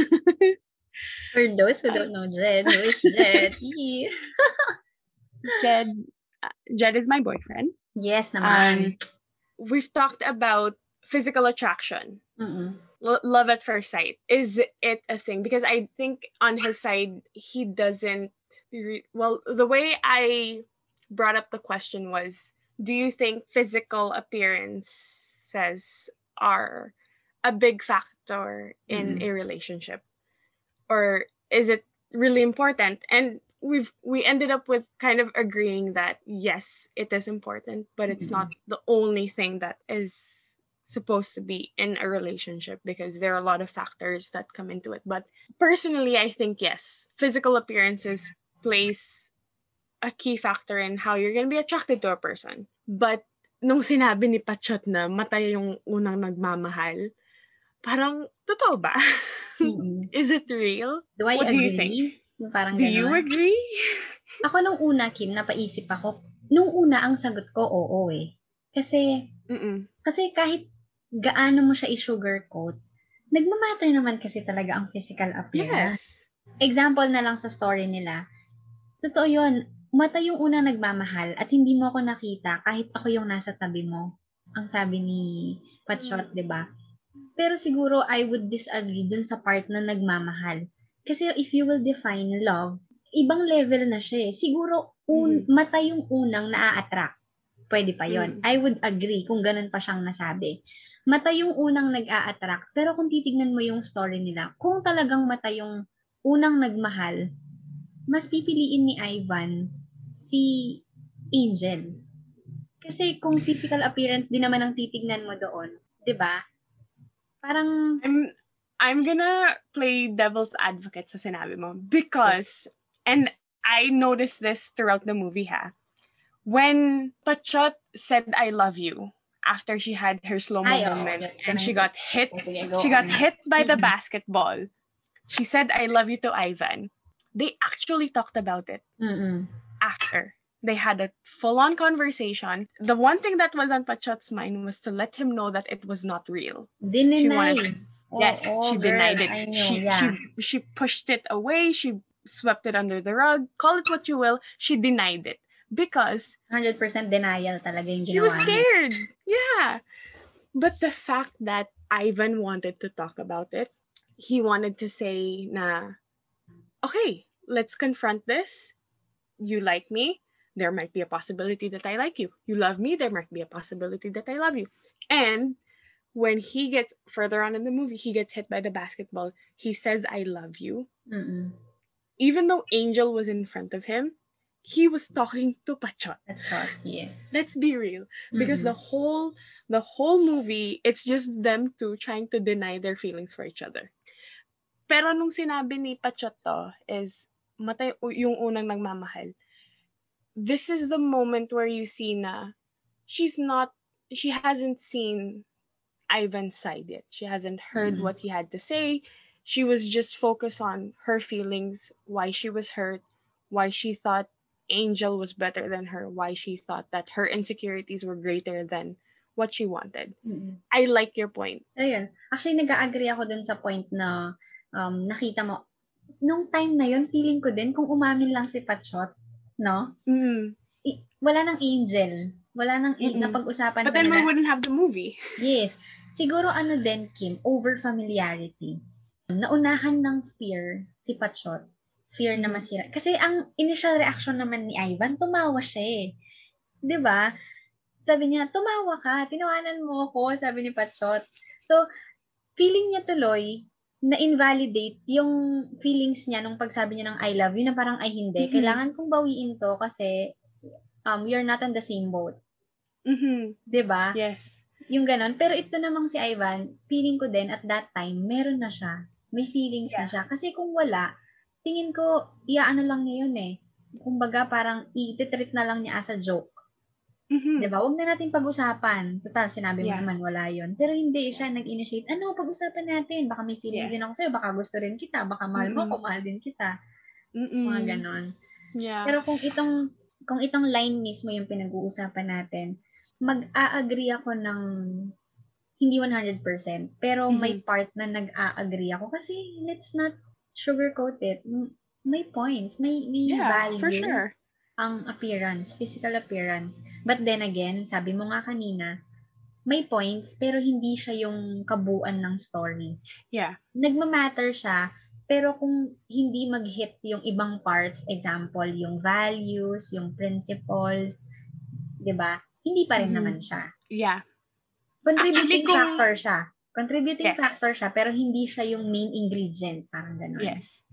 [1.32, 3.56] For those who don't know Jed, who is Jed?
[5.62, 5.86] Jed,
[6.76, 7.70] Jed is my boyfriend.
[7.94, 8.44] Yes, naman.
[8.44, 8.96] Um,
[9.58, 12.20] we've talked about physical attraction.
[12.38, 14.18] L- love at first sight.
[14.28, 15.42] Is it a thing?
[15.42, 18.30] Because I think on his side, he doesn't.
[18.72, 20.64] Re- well, the way I
[21.10, 26.94] brought up the question was Do you think physical appearances are
[27.44, 29.22] a big factor in mm-hmm.
[29.22, 30.02] a relationship?
[30.90, 33.06] Or is it really important?
[33.08, 38.08] And we've we ended up with kind of agreeing that yes it is important but
[38.08, 38.48] it's mm-hmm.
[38.48, 40.50] not the only thing that is
[40.90, 44.74] supposed to be in a relationship because there are a lot of factors that come
[44.74, 45.06] into it.
[45.06, 45.30] But
[45.62, 48.34] personally, I think yes, physical appearances
[48.66, 49.30] plays
[50.02, 52.66] a key factor in how you're gonna be attracted to a person.
[52.90, 53.22] But
[53.62, 57.14] nung sinabi ni Pachot na matay yung unang nagmamahal,
[57.78, 58.92] parang totoo ba?
[59.60, 60.10] Mm-hmm.
[60.16, 61.04] Is it real?
[61.20, 61.58] Do I What agree?
[61.58, 61.94] do you think?
[62.52, 63.60] Parang do you agree?
[64.46, 66.24] ako nung una, Kim, napaisip ako.
[66.48, 68.34] Nung una, ang sagot ko, oo eh.
[68.72, 69.86] Kasi, Mm-mm.
[70.00, 70.70] kasi kahit
[71.10, 72.78] gaano mo siya i-sugarcoat,
[73.30, 76.26] nagmamatter naman kasi talaga ang physical appearance.
[76.26, 76.62] Yes.
[76.62, 78.26] Example na lang sa story nila.
[79.02, 79.66] Totoo yun.
[79.90, 84.18] Mata yung unang nagmamahal at hindi mo ako nakita kahit ako yung nasa tabi mo.
[84.54, 85.22] Ang sabi ni
[85.86, 86.36] Patshot, mm.
[86.38, 86.66] di ba?
[87.40, 90.68] Pero siguro I would disagree dun sa part na nagmamahal.
[91.08, 92.76] Kasi if you will define love,
[93.16, 94.32] ibang level na siya eh.
[94.36, 95.48] Siguro un- mm.
[95.48, 97.16] mata yung unang naa-attract.
[97.72, 98.38] Pwede pa yon.
[98.38, 98.40] Mm.
[98.44, 100.60] I would agree kung ganun pa siyang nasabi
[101.08, 102.76] mata yung unang nag-a-attract.
[102.76, 105.88] Pero kung titignan mo yung story nila, kung talagang mata yung
[106.20, 107.32] unang nagmahal,
[108.04, 109.70] mas pipiliin ni Ivan
[110.12, 110.76] si
[111.32, 111.98] Angel.
[112.80, 116.42] Kasi kung physical appearance din naman ang titignan mo doon, 'di ba?
[117.42, 118.32] Parang I'm
[118.80, 121.74] I'm gonna play devil's advocate sa sinabi mo.
[121.76, 122.68] Because
[123.04, 123.30] and
[123.64, 125.72] I noticed this throughout the movie ha.
[126.44, 129.12] When Pachot said I love you,
[129.44, 132.30] after she had her slow mo moment and she got hit
[132.80, 134.66] she got hit by the basketball
[135.26, 136.90] she said i love you to ivan.
[137.30, 139.46] They actually talked about it Mm-mm.
[139.80, 142.68] after They had a full-on conversation.
[142.80, 145.86] The one thing that was on Pachot's mind was to let him know that it
[145.86, 146.68] was not real.
[146.84, 147.80] She wanted
[148.12, 149.30] oh, yes, Oo, she oh, girl, denied it.
[149.30, 149.98] Know, she yeah.
[149.98, 151.72] she she pushed it away.
[151.72, 153.48] She swept it under the rug.
[153.58, 154.40] Call it what you will.
[154.58, 155.40] She denied it
[155.72, 156.76] because 100%
[157.10, 158.94] denial talaga yung ginawa she was scared.
[159.26, 159.80] Yeah.
[160.54, 163.70] But the fact that Ivan wanted to talk about it,
[164.18, 166.02] he wanted to say na
[166.84, 168.74] okay, let's confront this.
[169.40, 170.20] You like me,
[170.60, 172.28] there might be a possibility that I like you.
[172.44, 174.68] You love me, there might be a possibility that I love you.
[175.08, 175.56] And
[176.12, 179.32] when he gets further on in the movie, he gets hit by the basketball.
[179.56, 180.92] He says, I love you.
[181.08, 181.56] Mm-mm.
[182.20, 184.20] Even though Angel was in front of him,
[184.60, 186.20] he was talking to Pachot.
[186.28, 187.08] That's short, yes.
[187.32, 188.04] Let's be real.
[188.28, 188.76] Because Mm-mm.
[188.76, 189.32] the whole
[189.72, 193.88] the whole movie, it's just them two trying to deny their feelings for each other.
[194.84, 199.32] Pero nung sinabi ni Pachot to is matay yung unang nagmamahal.
[200.36, 202.54] This is the moment where you see na
[203.06, 203.72] she's not
[204.10, 205.44] she hasn't seen
[206.10, 207.06] Ivan's side yet.
[207.10, 208.02] She hasn't heard Mm.
[208.02, 209.02] what he had to say.
[209.46, 213.02] She was just focused on her feelings, why she was hurt,
[213.48, 214.30] why she thought
[214.70, 218.98] Angel was better than her, why she thought that her insecurities were greater than
[219.34, 220.14] what she wanted.
[220.26, 220.58] Mm-mm.
[220.70, 221.66] I like your point.
[221.78, 222.10] Ayun.
[222.30, 224.34] Actually, nag-agree ako dun sa point na
[224.74, 225.66] um, nakita mo,
[226.22, 229.14] nung time na feeling ko din, kung umamin lang si Pachot,
[229.60, 229.92] no?
[230.08, 230.56] Mm.
[230.82, 232.32] I- wala nang angel.
[232.56, 233.20] Wala nang Mm-mm.
[233.20, 235.20] napag-usapan But then we wouldn't have the movie.
[235.38, 235.76] Yes.
[236.10, 238.82] Siguro ano din, Kim, over familiarity.
[239.30, 241.62] Naunahan ng fear si Pachot.
[242.10, 242.54] Fear na Mhm.
[242.58, 242.84] masira.
[242.90, 246.98] Kasi ang initial reaction naman ni Ivan, tumawa siya eh.
[246.98, 247.30] ba?
[248.02, 251.22] Sabi niya, tumawa ka, tinawanan mo ako, sabi ni Pachot.
[251.70, 251.86] So,
[252.58, 253.62] feeling niya tuloy
[254.00, 258.08] na invalidate yung feelings niya nung pagsabi niya ng I love you na parang ay
[258.08, 258.48] hindi.
[258.48, 258.52] Mhm.
[258.52, 260.32] Kailangan kong bawiin to kasi
[261.04, 262.40] um, you're not on the same boat.
[263.04, 263.60] Mm-hmm.
[263.64, 264.12] 'Di ba?
[264.16, 264.64] Yes.
[264.88, 265.36] Yung ganon.
[265.36, 269.06] Pero ito namang si Ivan, feeling ko din at that time, meron na siya.
[269.30, 270.22] May feelings na siya.
[270.26, 271.14] Kasi kung wala,
[271.62, 273.52] tingin ko, iaano lang niya yun eh.
[274.02, 276.50] Kumbaga, parang i-treat na lang niya as a joke.
[277.30, 277.58] Mm-hmm.
[277.62, 277.78] 'Di ba?
[277.78, 279.22] Huwag na natin pag-usapan.
[279.22, 280.02] Total, sinabi mo Yeah.
[280.02, 280.74] naman, wala yun.
[280.74, 282.10] Pero hindi siya nag-initiate.
[282.10, 283.30] Ano, pag-usapan natin.
[283.30, 283.94] Baka may feelings Yeah.
[283.94, 284.30] din ako sa'yo.
[284.34, 285.30] Baka gusto rin kita.
[285.30, 285.94] Baka mahal mo Mm-mm.
[285.94, 286.82] ako, mahal din kita.
[287.30, 287.70] Mm-mm.
[287.70, 288.24] Mga ganon.
[288.74, 289.06] Yeah.
[289.06, 289.94] Pero kung itong
[290.26, 292.78] kung itong line mismo yung pinag-uusapan natin,
[293.22, 294.60] mag-a-agree ako ng
[295.80, 299.32] hindi 100%, pero may part na nag-a-agree ako kasi
[299.64, 300.12] let's not
[300.52, 301.40] sugarcoat it.
[302.04, 304.36] May points, may may yeah, value for sure.
[304.80, 306.80] Ang appearance, physical appearance.
[307.04, 309.04] But then again, sabi mo nga kanina,
[309.62, 312.96] may points pero hindi siya yung kabuuan ng story
[313.28, 313.60] Yeah.
[313.76, 314.88] nagmamatter siya,
[315.28, 321.28] pero kung hindi mag-hit yung ibang parts, example, yung values, yung principles,
[322.00, 322.40] 'di ba?
[322.64, 323.16] Hindi pa rin Mhm.
[323.20, 323.62] naman siya.
[323.86, 324.24] Yeah.
[325.04, 326.38] Contributing Actually, kung- factor siya.
[326.70, 327.38] Contributing Yes.
[327.38, 330.40] factor siya, pero hindi siya yung main ingredient, parang gano'n.
[330.40, 330.86] Yes.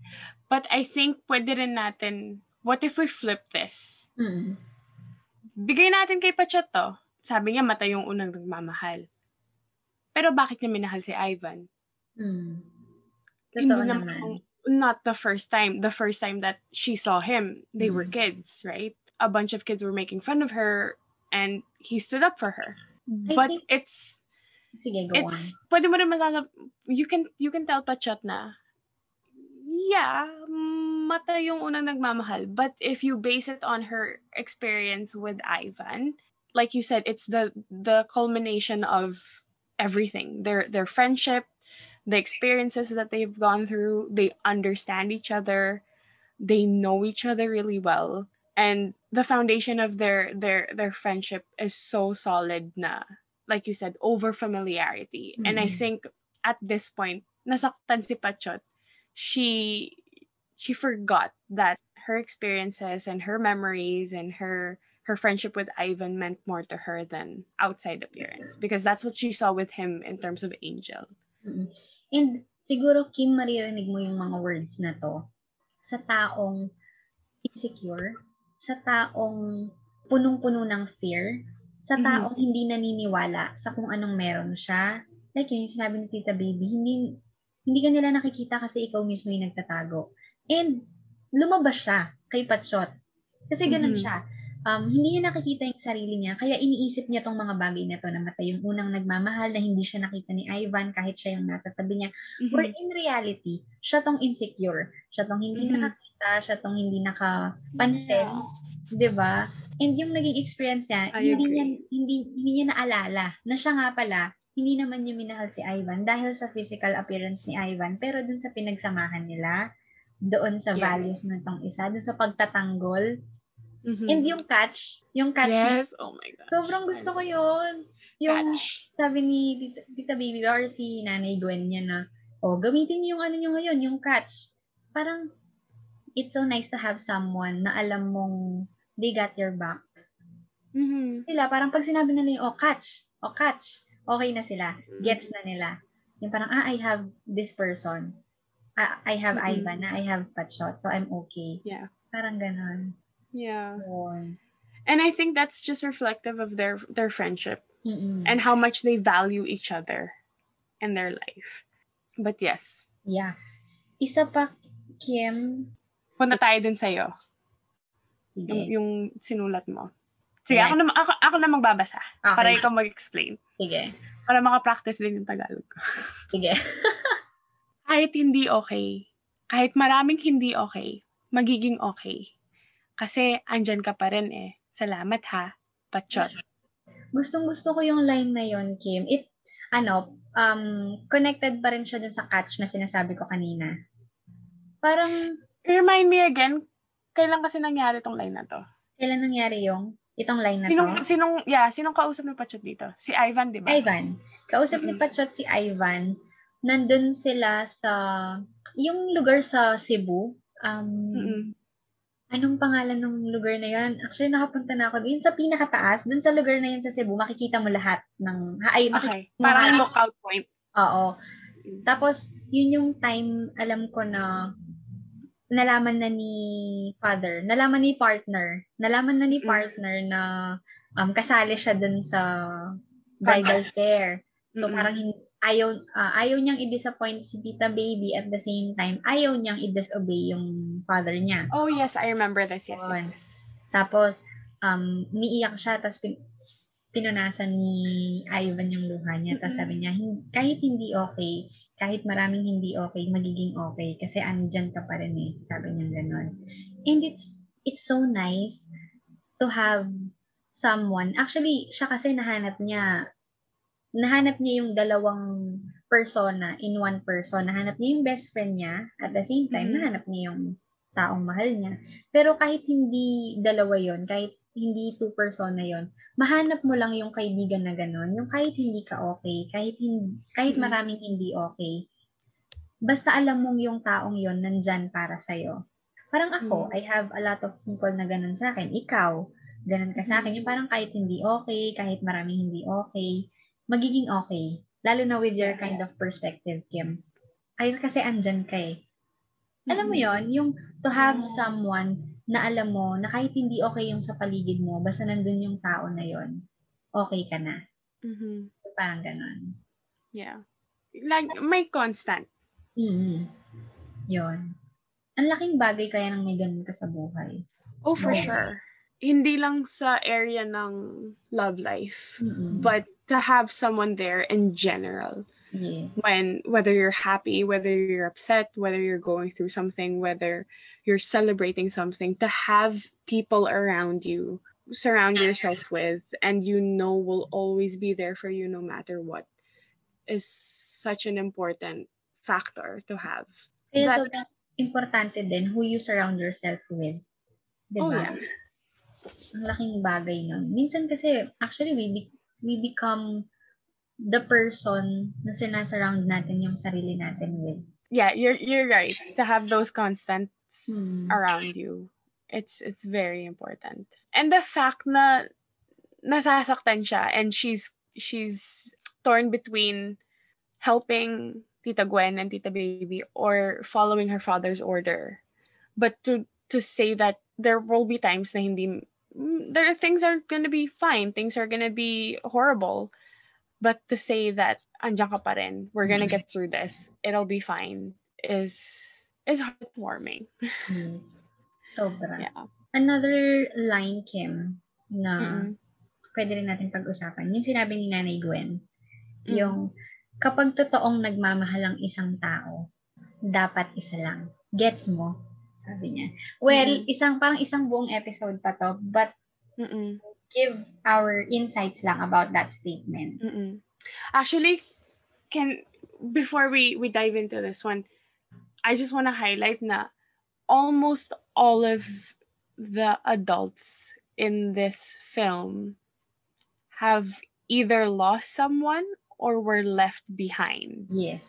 [0.47, 4.08] But I think pwede rin natin, what if we flip this?
[4.19, 4.60] Mm.
[5.56, 6.99] Bigay natin kay Pachot to.
[7.23, 9.08] Sabi niya, mata yung unang nagmamahal.
[10.12, 11.71] Pero bakit niya minahal si Ivan?
[12.19, 12.60] Mm.
[13.56, 14.43] Hindi naman, naman.
[14.67, 15.80] not the first time.
[15.80, 18.12] The first time that she saw him, they were Mm.
[18.12, 18.93] kids, right?
[19.17, 20.99] A bunch of kids were making fun of her
[21.32, 22.75] and he stood up for her.
[23.08, 24.19] I But think- it's
[24.77, 26.51] Sige, go it's pwede mo rin masasab
[26.86, 28.53] you can you can tell Pachot na
[29.89, 30.27] yeah
[31.08, 36.15] mata yung unang nagmamahal but if you base it on her experience with Ivan
[36.54, 39.43] like you said it's the the culmination of
[39.80, 40.43] everything.
[40.43, 41.46] Their their friendship
[42.08, 45.84] the experiences that they've gone through they understand each other
[46.39, 51.76] they know each other really well and the foundation of their their their friendship is
[51.76, 53.04] so solid na
[53.48, 55.38] like you said over familiarity.
[55.46, 55.78] And i Mhm.
[55.78, 56.06] think
[56.43, 58.62] at this point nasaktan si Pachot.
[59.13, 59.98] She
[60.58, 61.78] she forgot that
[62.10, 67.06] her experiences and her memories and her her friendship with Ivan meant more to her
[67.08, 71.08] than outside appearance because that's what she saw with him in terms of Angel.
[71.48, 71.72] Mm.
[72.12, 75.24] And siguro, Kim, maririnig mo yung mga words na to
[75.80, 76.67] sa taong
[77.48, 78.20] insecure,
[78.60, 79.72] sa taong
[80.12, 81.43] punong-puno ng fear,
[81.80, 82.04] sa Mhm.
[82.04, 85.08] taong hindi naniniwala sa kung anong meron siya.
[85.32, 86.93] Like yun, yung sinabi ni Tita Baby, hindi,
[87.63, 90.12] hindi ka nila nakikita kasi ikaw mismo yung nagtatago.
[90.47, 90.83] And
[91.31, 92.91] lumabas siya kay Patshot.
[93.47, 94.01] Kasi ganun Mhm.
[94.01, 94.23] siya.
[94.67, 98.12] Um, hindi niya nakikita yung sarili niya, kaya iniisip niya tong mga bagay na to
[98.12, 101.71] na matay yung unang nagmamahal na hindi siya nakita ni Ivan kahit siya yung nasa
[101.71, 102.12] tabi niya.
[102.43, 102.51] Mhm.
[102.51, 104.91] Or in reality, siya tong insecure.
[105.07, 105.71] Siya tong hindi Mhm.
[105.71, 108.27] nakakita, siya tong hindi nakapansin.
[108.27, 108.43] Yeah.
[108.88, 109.47] 'di ba?
[109.79, 113.88] And yung naging experience niya, I hindi niya hindi hindi niya naalala na siya nga
[113.91, 118.41] pala hindi naman niya minahal si Ivan dahil sa physical appearance ni Ivan, pero dun
[118.41, 119.69] sa pinagsamahan nila,
[120.17, 120.82] doon sa Yes.
[120.82, 123.21] values ng tong isa, dun sa pagtatanggol.
[123.88, 124.08] Mhm.
[124.10, 126.47] And yung catch, yung catch Yes, oh my God.
[126.49, 127.86] sobrang gusto ko yun.
[128.17, 128.89] Yung Catch.
[128.97, 131.97] sabi ni Tita, Tita Baby or si Nanay Gwen niya na,
[132.41, 134.49] oh, gamitin niyo yung ano niyo ngayon, yung catch.
[134.89, 135.30] Parang,
[136.17, 138.65] it's so nice to have someone na alam mong
[138.97, 139.86] they got your back.
[140.73, 141.30] Mhm.
[141.30, 144.73] Sila, parang pag sinabi nila yung, oh, catch, oh, catch, okay na sila.
[144.73, 145.01] Mm-hmm.
[145.06, 145.69] Gets na nila.
[146.17, 148.17] Yung parang, ah, I have this person.
[148.78, 149.66] Ah, I have Mm-mm.
[149.66, 151.62] Ivan, na I have Patshot, so I'm okay.
[151.66, 151.90] Yeah.
[152.13, 152.94] Parang ganon.
[153.34, 153.76] Yeah.
[153.82, 154.38] Yun.
[154.86, 158.24] And I think that's just reflective of their their friendship Mm-mm.
[158.24, 160.13] and how much they value each other
[160.80, 161.66] in their life.
[162.16, 163.34] But yes, yeah.
[163.98, 164.54] Isa pa,
[165.02, 165.68] Kim,
[166.16, 167.18] punta tayo dun sa'yo.
[168.32, 168.50] sige.
[168.54, 168.88] Yung, yung
[169.18, 169.90] sinulat mo.
[170.46, 170.70] Sige, Ayan.
[170.70, 172.00] ako na, ako, ako na magbabasa.
[172.22, 172.38] Okay.
[172.38, 173.36] Para ikaw mag-explain.
[173.58, 173.92] Sige.
[174.24, 175.78] Para makapractice din yung Tagalog ko.
[176.32, 176.54] Sige.
[177.88, 179.08] kahit hindi okay,
[179.47, 182.36] kahit maraming hindi okay, magiging okay.
[182.97, 184.58] Kasi andyan ka pa rin eh.
[184.73, 185.56] Salamat ha,
[185.93, 186.34] Patchot.
[187.13, 189.08] Gustong gusto ko yung line na yon Kim.
[189.08, 189.30] It,
[189.71, 190.63] ano, um,
[191.08, 193.73] connected pa rin siya dun sa catch na sinasabi ko kanina.
[194.84, 196.63] Parang, Remind me again,
[197.12, 198.62] kailan kasi nangyari tong line na to?
[198.97, 201.06] kailan nangyari yung, itong line na Sinong, to?
[201.06, 202.89] sinong, yeah, sinong kausap ni Patchot dito?
[202.97, 203.69] Si Ivan, di ba?
[203.69, 204.17] Ivan.
[204.50, 205.02] Kausap ni Mm-mm.
[205.02, 206.17] Patchot si Ivan.
[206.65, 207.91] Nandun sila sa,
[208.74, 210.34] yung lugar sa Cebu.
[210.65, 211.41] Um, Mm-mm.
[212.34, 213.91] anong pangalan ng lugar na yun?
[214.04, 215.06] Actually, nakapunta na ako.
[215.06, 218.76] Yun sa pinakataas, dun sa lugar na yun sa Cebu, makikita mo lahat ng, ha-
[218.76, 219.32] ay, Okay.
[219.38, 220.46] Parang lookout point.
[220.76, 221.15] Oo.
[221.86, 224.52] Tapos, yun yung time, alam ko na
[225.48, 226.34] nalaman na ni
[227.00, 229.48] father, nalaman ni partner, nalaman na ni Mm.
[229.48, 230.22] partner na
[231.00, 232.20] um, kasali siya dun sa
[233.24, 234.28] bridal fair.
[234.52, 234.76] So, Mm-mm.
[234.76, 239.38] parang hin- ayaw, ah, ayaw niyang i-disappoint si tita baby at the same time, ayaw
[239.38, 241.45] niyang i-disobey yung father niya.
[241.54, 242.69] Oh yes, I remember this.
[242.69, 243.26] Yes, yes, yes.
[243.69, 244.26] Tapos,
[244.65, 246.23] um, umiiyak siya, tapos pin-
[246.95, 247.76] pinunasan ni
[248.26, 249.38] Ivan yung luha niya.
[249.38, 249.62] Tapos Mm-mm.
[249.62, 251.45] sabi niya, "Hin- kahit hindi okay,
[251.78, 254.02] kahit maraming hindi okay, magiging okay.
[254.02, 255.32] Kasi andyan ka pa rin eh.
[255.45, 256.28] Sabi niya gano'n.
[256.89, 258.65] And it's, it's so nice
[259.38, 259.86] to have
[260.50, 261.13] someone.
[261.13, 263.13] Actually, siya kasi nahanap niya,
[263.95, 265.23] nahanap niya yung dalawang
[265.88, 267.47] persona in one person.
[267.47, 268.91] Nahanap niya yung best friend niya.
[269.00, 269.76] At the same time, Mhm.
[269.80, 270.60] nahanap niya yung
[270.97, 271.78] taong mahal niya.
[272.12, 277.62] Pero kahit hindi dalawa yon kahit hindi two persona yon mahanap mo lang yung kaibigan
[277.62, 280.63] na gano'n, yung kahit hindi ka okay, kahit, hindi, kahit Mm.
[280.65, 281.86] maraming hindi okay,
[282.82, 285.65] basta alam mong yung taong yon nandyan para sa'yo.
[286.10, 286.73] Parang ako, Mm.
[286.73, 288.73] I have a lot of people na gano'n sa akin.
[288.73, 289.12] Ikaw,
[289.69, 290.34] gano'n ka sa akin.
[290.41, 293.30] Yung parang kahit hindi okay, kahit maraming hindi okay,
[293.67, 294.63] magiging okay.
[294.84, 297.03] Lalo na with your kind of perspective, Kim.
[297.60, 298.84] Ay, kasi andyan ka eh.
[299.67, 300.49] Alam mo yon yung
[300.80, 305.03] to have someone na alam mo na kahit hindi okay yung sa paligid mo, basta
[305.03, 306.43] nandun yung tao na yon
[306.95, 307.67] okay ka na.
[308.03, 308.51] Mhm.
[308.77, 309.58] Parang ganon.
[310.13, 310.47] Yeah.
[310.93, 312.30] Like, may constant.
[312.77, 313.27] mm
[314.08, 314.56] Yon.
[315.17, 317.43] Ang laking bagay kaya nang may ganun ka sa buhay.
[317.84, 318.23] Oh, for Yes.
[318.23, 318.62] sure.
[318.97, 322.62] Hindi lang sa area ng love life, Mm-mm.
[322.62, 325.25] but to have someone there in general.
[325.53, 325.89] yes.
[326.01, 330.45] When whether you're happy, whether you're upset, whether you're going through something, whether
[330.83, 334.41] you're celebrating something, to have people around you,
[334.73, 339.23] surround yourself with, and you know will always be there for you no matter what,
[340.10, 341.88] is such an important
[342.25, 343.29] factor to have.
[343.71, 344.25] Kaya That- sobrang
[344.60, 346.99] importante din who you surround yourself with.
[347.79, 348.17] Oh, yeah.
[349.36, 350.52] Ang laking bagay nun.
[350.52, 353.26] Minsan kasi, actually, we, be- we become
[353.98, 357.60] the person na sinasurround natin yung sarili natin with.
[357.89, 359.00] Yeah, you're you're right.
[359.15, 360.32] To have those constants
[360.70, 361.08] Hmm.
[361.12, 361.89] around you.
[362.30, 363.88] It's it's very important.
[364.15, 365.27] And the fact na
[366.04, 368.71] nasasaktan siya and she's she's
[369.04, 369.98] torn between
[370.60, 375.23] helping Tita Gwen and Tita Baby or following her father's order.
[375.75, 378.88] But to to say that there will be times na hindi
[379.18, 382.94] there things are gonna be fine, things are gonna be horrible.
[383.58, 387.42] But to say that andyan ka pa rin, we're gonna get through this, it'll be
[387.42, 388.62] fine, is
[389.26, 390.30] is heartwarming.
[390.40, 391.02] Yes.
[391.68, 392.15] Sobra.
[392.22, 392.48] Yeah.
[392.72, 395.60] Another line, Kim, na Mm-mm.
[396.15, 397.34] pwede rin natin pag-usapan.
[397.36, 398.63] Yung sinabi ni Nanay Gwen,
[399.28, 399.36] Mm.
[399.36, 399.58] yung
[400.24, 402.72] kapag totoong nagmamahal ang isang tao,
[403.20, 404.32] dapat isa lang.
[404.56, 405.27] Gets mo?
[405.68, 406.08] Sabi niya.
[406.40, 406.88] Well, mm-hmm.
[406.88, 409.12] isang parang isang buong episode pa to, but
[409.60, 410.00] Mm-mm.
[410.32, 413.20] give our insights lang about that statement.
[413.20, 413.60] Mm-mm.
[414.15, 414.63] Actually,
[415.28, 415.68] can
[416.00, 417.84] before we we dive into this one,
[418.63, 419.92] I just want to highlight na
[420.48, 421.84] almost all of
[422.56, 425.76] the adults in this film
[426.80, 428.86] have either lost someone
[429.18, 430.88] or were left behind.
[430.90, 431.22] Yes.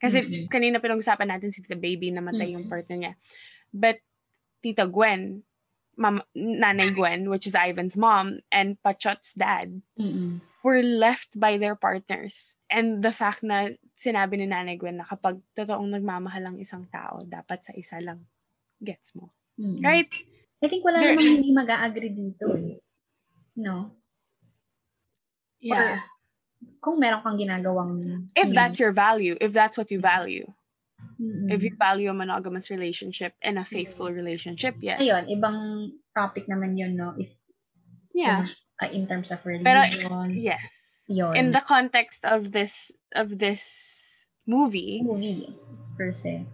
[0.00, 0.48] Kasi mm-hmm.
[0.48, 2.56] kanina pinag-usapan natin si Tita Baby namatay mm-hmm.
[2.56, 3.14] yung partner niya.
[3.68, 4.00] But
[4.64, 5.44] Tita Gwen,
[6.00, 10.40] Mama, Nanay Gwen, which is Ivan's mom, and Pachot's dad, mm-hmm.
[10.64, 12.56] were left by their partners.
[12.72, 17.20] And the fact na sinabi ni Nanay Gwen na kapag totoong nagmamahal ang isang tao,
[17.28, 18.24] dapat sa isa lang.
[18.80, 19.36] Gets mo?
[19.60, 19.84] Mm-hmm.
[19.84, 20.08] Right?
[20.60, 22.80] I think wala There, namang hindi mag-a-agree dito eh.
[23.60, 23.92] No?
[25.60, 26.00] Yeah.
[26.00, 26.19] Or,
[26.80, 28.26] kung meron kang ginagawang...
[28.36, 30.48] If that's your value, if that's what you value.
[31.20, 31.52] Mm-hmm.
[31.52, 35.04] If you value a monogamous relationship and a faithful relationship, yes.
[35.04, 35.56] Ayun, ibang
[36.16, 37.12] topic naman yun, no?
[37.16, 37.28] If,
[38.16, 38.48] yeah.
[38.80, 39.68] Uh, in terms of religion.
[39.68, 39.84] Pero,
[40.32, 41.04] yes.
[41.08, 41.36] Yun.
[41.36, 45.50] In the context of this of this movie, movie
[45.98, 46.46] per se.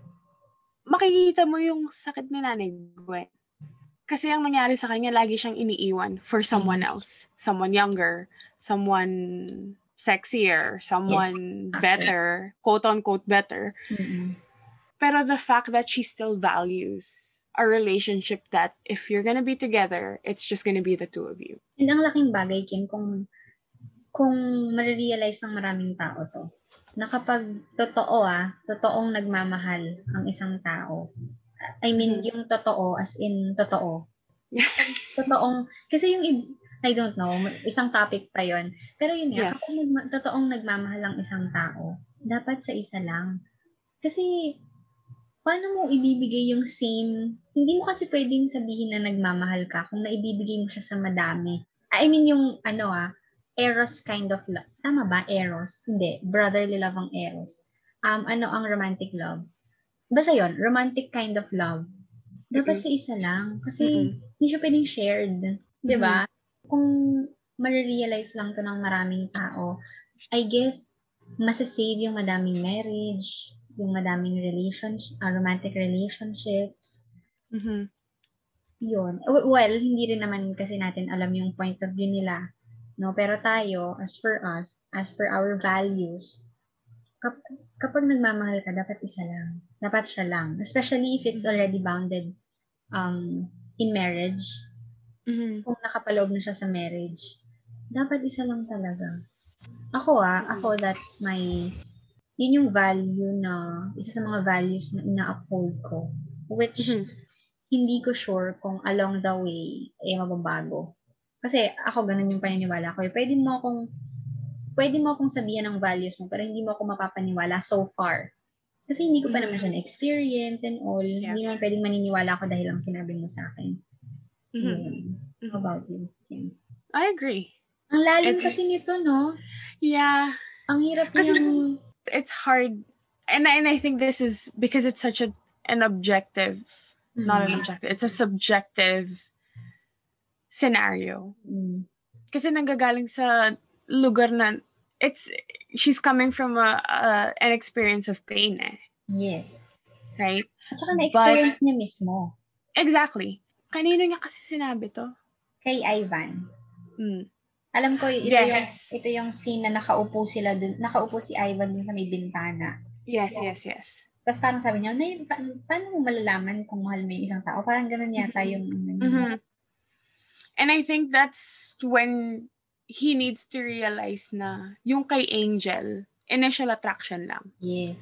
[0.89, 3.29] Makikita mo yung sakit ni Nanay Gwen.
[4.07, 6.95] Kasi ang nangyari sa kanya, lagi siyang iniiwan for someone mm-hmm.
[6.97, 7.29] else.
[7.37, 11.81] Someone younger, someone sexier, someone yes.
[11.81, 13.75] better, quote-unquote better.
[13.91, 14.37] Mm-hmm.
[15.01, 20.21] Pero the fact that she still values a relationship that if you're gonna be together,
[20.25, 21.59] it's just gonna be the two of you.
[21.81, 23.29] And ang laking bagay, Kim, kung
[24.13, 24.37] kung
[24.73, 26.49] marirealize ng maraming tao to,
[26.97, 31.13] na kapag totoo ah, totoong nagmamahal ang isang tao,
[31.85, 32.29] I mean, mm-hmm.
[32.33, 34.09] yung totoo as in totoo.
[35.21, 36.57] totoong, kasi yung,
[36.87, 37.35] I don't know,
[37.67, 39.59] isang topic pa yon Pero yun nga, yes.
[39.59, 43.43] kapag nagma, totoong nagmamahal ang isang tao, dapat sa isa lang.
[43.99, 44.55] Kasi,
[45.43, 50.63] paano mo ibibigay yung same, hindi mo kasi pwedeng sabihin na nagmamahal ka kung naibibigay
[50.63, 51.67] mo siya sa madami.
[51.91, 53.11] I mean, yung, ano ah,
[53.59, 54.71] eros kind of love.
[54.79, 55.27] Tama ba?
[55.27, 55.91] Eros?
[55.91, 56.23] Hindi.
[56.23, 57.67] Brotherly love ang eros.
[58.07, 59.43] Um, ano ang romantic love?
[60.07, 61.87] basta yon romantic kind of love,
[62.51, 62.87] dapat mm-hmm.
[62.87, 63.59] sa isa lang.
[63.63, 64.39] Kasi, mm-hmm.
[64.39, 65.39] hindi siya pwedeng shared.
[65.43, 65.87] Mm-hmm.
[65.87, 66.17] Di ba?
[66.67, 66.85] Kung
[67.57, 69.81] marirealize lang to ng maraming tao,
[70.33, 70.85] I guess,
[71.41, 77.09] masasave yung madaming marriage, yung madaming relationship, uh, romantic relationships.
[77.53, 77.89] Mm-hmm.
[78.85, 79.25] Yun.
[79.25, 82.53] Well, hindi rin naman kasi natin alam yung point of view nila.
[82.97, 86.45] No, pero tayo, as for us, as for our values,
[87.21, 87.45] kap-
[87.81, 89.61] kapag nagmamahal ka, dapat isa lang.
[89.81, 90.57] Dapat siya lang.
[90.61, 92.33] Especially if it's already bounded
[92.93, 94.45] um, in marriage.
[95.27, 95.67] Mm-hmm.
[95.67, 97.43] Kung nakapaloob na siya sa marriage,
[97.91, 99.27] dapat isa lang talaga.
[99.95, 100.55] Ako ah, mm-hmm.
[100.55, 101.41] ako that's my,
[102.39, 106.15] yun yung value na, isa sa mga values na ina-uphold ko.
[106.47, 107.11] Which, mm-hmm.
[107.75, 110.95] hindi ko sure kung along the way, eh, mababago.
[111.43, 113.03] Kasi ako, ganun yung paniniwala ko.
[113.03, 113.11] Eh.
[113.11, 113.91] Pwede mo akong
[114.77, 118.31] pwede mo akong sabihan ng values mo, pero hindi mo ako mapapaniwala so far.
[118.87, 119.75] Kasi hindi ko pa naman siya mm.
[119.75, 121.03] na-experience and all.
[121.03, 121.35] Yeah.
[121.35, 123.75] Hindi naman pwedeng maniniwala ako dahil lang sinabi mo sa akin.
[124.57, 125.13] Mm-hmm.
[125.43, 125.51] Yeah.
[125.53, 126.09] How about you?
[126.29, 126.53] Kim?
[126.95, 127.53] I agree.
[127.93, 129.37] Ang lalim it's, kasi nito, no?
[129.81, 130.33] Yeah.
[130.67, 131.79] Ang hirap Kasi yung...
[132.11, 132.83] it's hard.
[133.29, 135.35] And, and I think this is because it's such a
[135.67, 136.63] an objective,
[137.19, 137.27] mm.
[137.27, 139.29] not an objective, it's a subjective
[140.49, 141.35] scenario.
[141.43, 141.91] Mm.
[142.31, 143.55] Kasi nanggagaling sa
[143.91, 144.63] lugar na
[144.99, 145.29] it's
[145.75, 148.79] she's coming from a, a an experience of pain eh.
[149.11, 149.47] Yes.
[150.19, 150.47] Right?
[150.73, 152.35] At saka na-experience But, niya mismo.
[152.75, 153.43] Exactly.
[153.71, 155.11] Kanino niya kasi sinabi to?
[155.63, 156.47] Kay Ivan.
[156.97, 157.27] Mm.
[157.77, 158.49] Alam ko, ito, yes.
[158.49, 162.81] yung, ito yung scene na nakaupo sila dun, nakaupo si Ivan dun sa may bintana.
[163.05, 163.87] Yes, yes, yes.
[164.25, 164.97] Tapos parang sabi niya,
[165.29, 165.39] pa,
[165.69, 167.63] paano mo malalaman kung mahal mo yung isang tao?
[167.63, 168.53] Parang ganun yata mm-hmm.
[168.57, 168.65] yung...
[168.99, 169.35] Mm-hmm.
[170.57, 172.49] And I think that's when
[172.89, 177.53] he needs to realize na yung kay Angel, initial attraction lang.
[177.61, 177.97] Yes.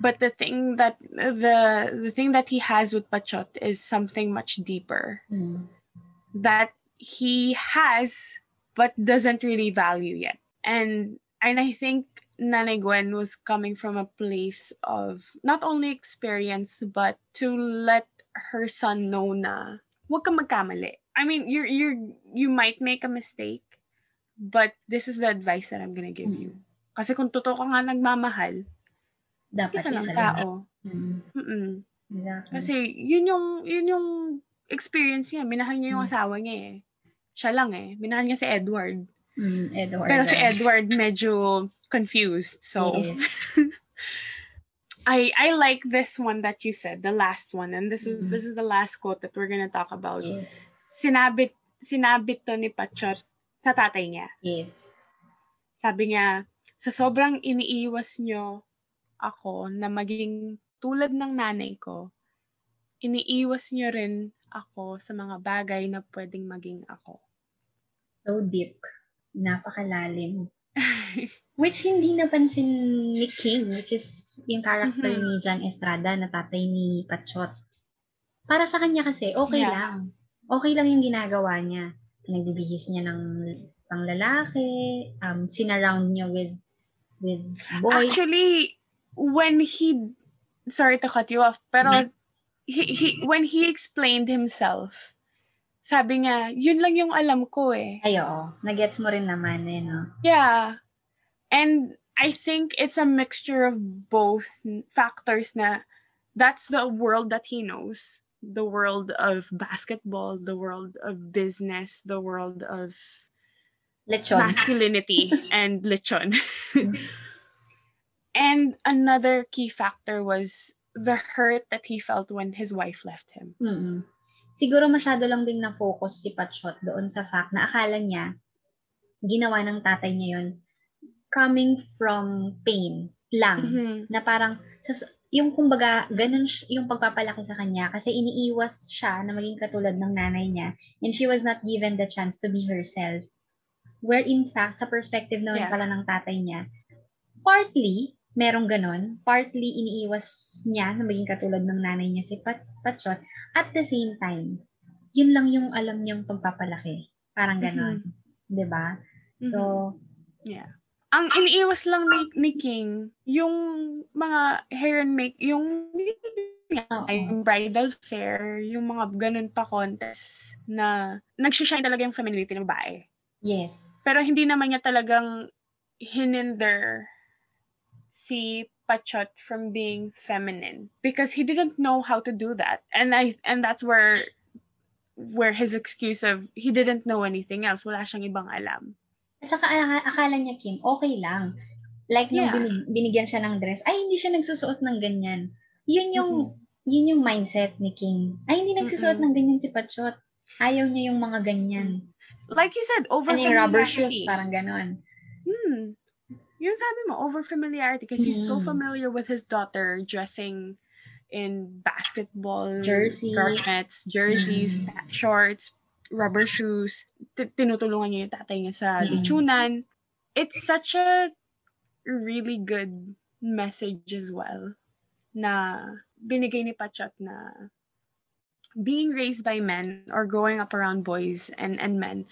[0.00, 4.56] But the thing that the the thing that he has with Pachot is something much
[4.62, 5.22] deeper.
[5.30, 5.66] Mm.
[6.34, 8.38] That he has
[8.74, 10.38] but doesn't really value yet.
[10.64, 12.06] And and I think
[12.40, 18.08] Nanay Gwen was coming from a place of not only experience but to let
[18.50, 19.78] her son know na
[20.10, 20.98] ka magkamali.
[21.14, 21.98] I mean, you're you're
[22.34, 23.62] you might make a mistake
[24.38, 26.40] But this is the advice that I'm gonna give mm.
[26.40, 26.56] you.
[26.94, 28.62] Kasi kung totoo ka nga nagmamahal,
[29.50, 30.66] dapat isa lang tao.
[30.86, 31.82] Mm.
[32.14, 32.52] Exactly.
[32.54, 34.06] Kasi yun yung yun yung
[34.70, 35.42] experience niya.
[35.42, 36.10] Minahal niya yung mm.
[36.10, 36.74] asawa niya eh.
[37.34, 37.98] Siya lang eh.
[37.98, 39.10] Minahal niya si Edward.
[39.34, 40.08] Mm, Edward.
[40.08, 42.62] Pero si Edward medyo confused.
[42.62, 43.58] So, yes.
[45.06, 48.30] I I like this one that you said, the last one, and this is Mhm.
[48.32, 50.24] this is the last quote that we're gonna talk about.
[50.24, 50.48] Yes.
[50.86, 53.20] Sinabit sinabit to ni Pachot
[53.60, 54.32] sa tatay niya.
[54.40, 54.96] Yes.
[55.76, 56.48] Sabi niya,
[56.78, 58.66] sa sobrang iniiwas nyo
[59.18, 62.10] ako na maging tulad ng nanay ko,
[63.00, 64.14] iniiwas nyo rin
[64.52, 67.20] ako sa mga bagay na pwedeng maging ako.
[68.24, 68.80] So deep.
[69.36, 70.48] Napakalalim.
[71.60, 72.66] Which hindi napansin
[73.14, 75.22] ni King, which is yung character Mhm.
[75.22, 77.52] ni John Estrada na tatay ni Pachot.
[78.48, 79.70] Para sa kanya kasi, okay Yeah.
[79.70, 80.12] lang.
[80.50, 81.94] Okay lang yung ginagawa niya.
[82.26, 83.20] Nagbibihis niya ng
[83.86, 84.72] panglalaki,
[85.22, 86.52] um, sinarround niya with
[87.20, 87.42] with
[87.82, 88.10] boys.
[88.10, 88.78] Actually,
[89.14, 90.10] when he,
[90.68, 92.10] sorry to cut you off, pero
[92.66, 95.14] he, he, when he explained himself,
[95.84, 98.00] sabi niya, yun lang yung alam ko eh.
[98.00, 98.56] Ay, oo.
[98.64, 100.08] Nagets mo rin naman eh, no?
[100.24, 100.80] Yeah.
[101.52, 104.48] And I think it's a mixture of both
[104.96, 105.84] factors na
[106.34, 108.24] that's the world that he knows.
[108.40, 112.96] The world of basketball, the world of business, the world of
[114.04, 114.38] Lechon.
[114.38, 116.36] masculinity and lechon.
[118.34, 123.54] and another key factor was the hurt that he felt when his wife left him.
[123.60, 124.04] mm
[124.54, 128.38] Siguro masyado lang ding na-focus si Patshot doon sa fact na akala niya,
[129.18, 130.48] ginawa ng tatay niya yun,
[131.26, 133.66] coming from pain lang.
[133.66, 133.96] Mhm.
[134.14, 134.94] Na parang, sa,
[135.34, 140.46] yung kumbaga, ganun yung pagpapalaki sa kanya kasi iniiwas siya na maging katulad ng nanay
[140.46, 143.26] niya and she was not given the chance to be herself.
[144.04, 145.72] Where in fact, sa perspective naman Yeah.
[145.72, 146.68] pala ng tatay niya,
[147.40, 153.18] partly, merong ganon, partly iniiwas niya na maging katulad ng nanay niya si Pat Patchot.
[153.54, 154.60] At the same time,
[155.14, 157.08] yun lang yung alam niyang pagpapalaki.
[157.32, 158.02] Parang ganon.
[158.50, 158.98] 'Di ba?
[159.40, 159.94] So,
[160.44, 160.68] Yeah.
[161.14, 163.54] Ang iniiwas lang ni, ni King, yung
[164.12, 165.86] mga hair and make, yung,
[166.74, 167.06] Oo.
[167.06, 173.06] yung bridal fair, yung mga ganun pa contest na nagsishine talaga yung femininity ng babae.
[173.40, 173.83] yes.
[174.04, 175.48] Pero hindi naman niya talagang
[175.98, 177.08] hininder
[178.12, 182.84] si Pachot from being feminine because he didn't know how to do that.
[182.92, 184.20] And I and that's where
[185.16, 188.94] where his excuse of he didn't know anything else, wala siyang ibang alam.
[189.40, 191.56] At saka ak- akala niya, Kim, okay lang.
[192.08, 192.54] Like, nung Yeah.
[192.56, 195.52] binig- binigyan siya ng dress, ay, hindi siya nagsusuot ng ganyan.
[195.88, 196.32] Yun yung,
[196.84, 198.40] yun yung mindset ni King.
[198.44, 199.32] Ay, hindi nagsusuot Mm-mm.
[199.32, 200.16] ng ganyan si Pachot.
[200.60, 202.08] Ayaw niya yung mga ganyan.
[202.48, 204.28] Like you said, over Ano yung rubber shoes, familiarity.
[204.28, 204.88] parang ganon.
[205.48, 205.96] Hmm.
[206.60, 208.64] Yung sabi mo, over familiarity because he's so Mm.
[208.64, 210.76] familiar with his daughter dressing
[211.28, 213.34] in basketball Jersey.
[213.34, 214.88] garments, jerseys, Mm.
[215.10, 215.72] shorts,
[216.12, 217.04] rubber shoes.
[217.36, 219.08] T- tinutulungan niya yung tatay niya sa Mm.
[219.12, 219.70] lechunan.
[220.36, 221.32] It's such a
[222.04, 224.76] really good message as well
[225.36, 225.82] na
[226.16, 227.68] binigay ni Pachot na
[228.74, 232.26] being raised by men or growing up around boys and, and men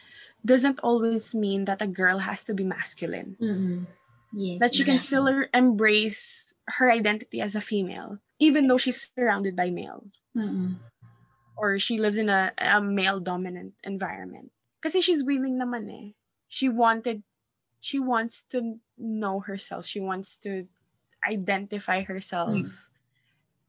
[0.44, 3.36] doesn't always mean that a girl has to be masculine.
[3.40, 3.86] Mm-mm.
[4.32, 4.58] Yes.
[4.60, 5.06] That she can exactly.
[5.06, 10.76] still embrace her identity as a female, even though she's surrounded by males Mm-mm.
[11.56, 14.50] or she lives in a, a male dominant environment.
[14.80, 16.12] Kasi she's willing naman eh.
[16.48, 17.22] She wanted,
[17.78, 19.86] she wants to know herself.
[19.86, 20.66] She wants to
[21.22, 22.72] identify herself Mm.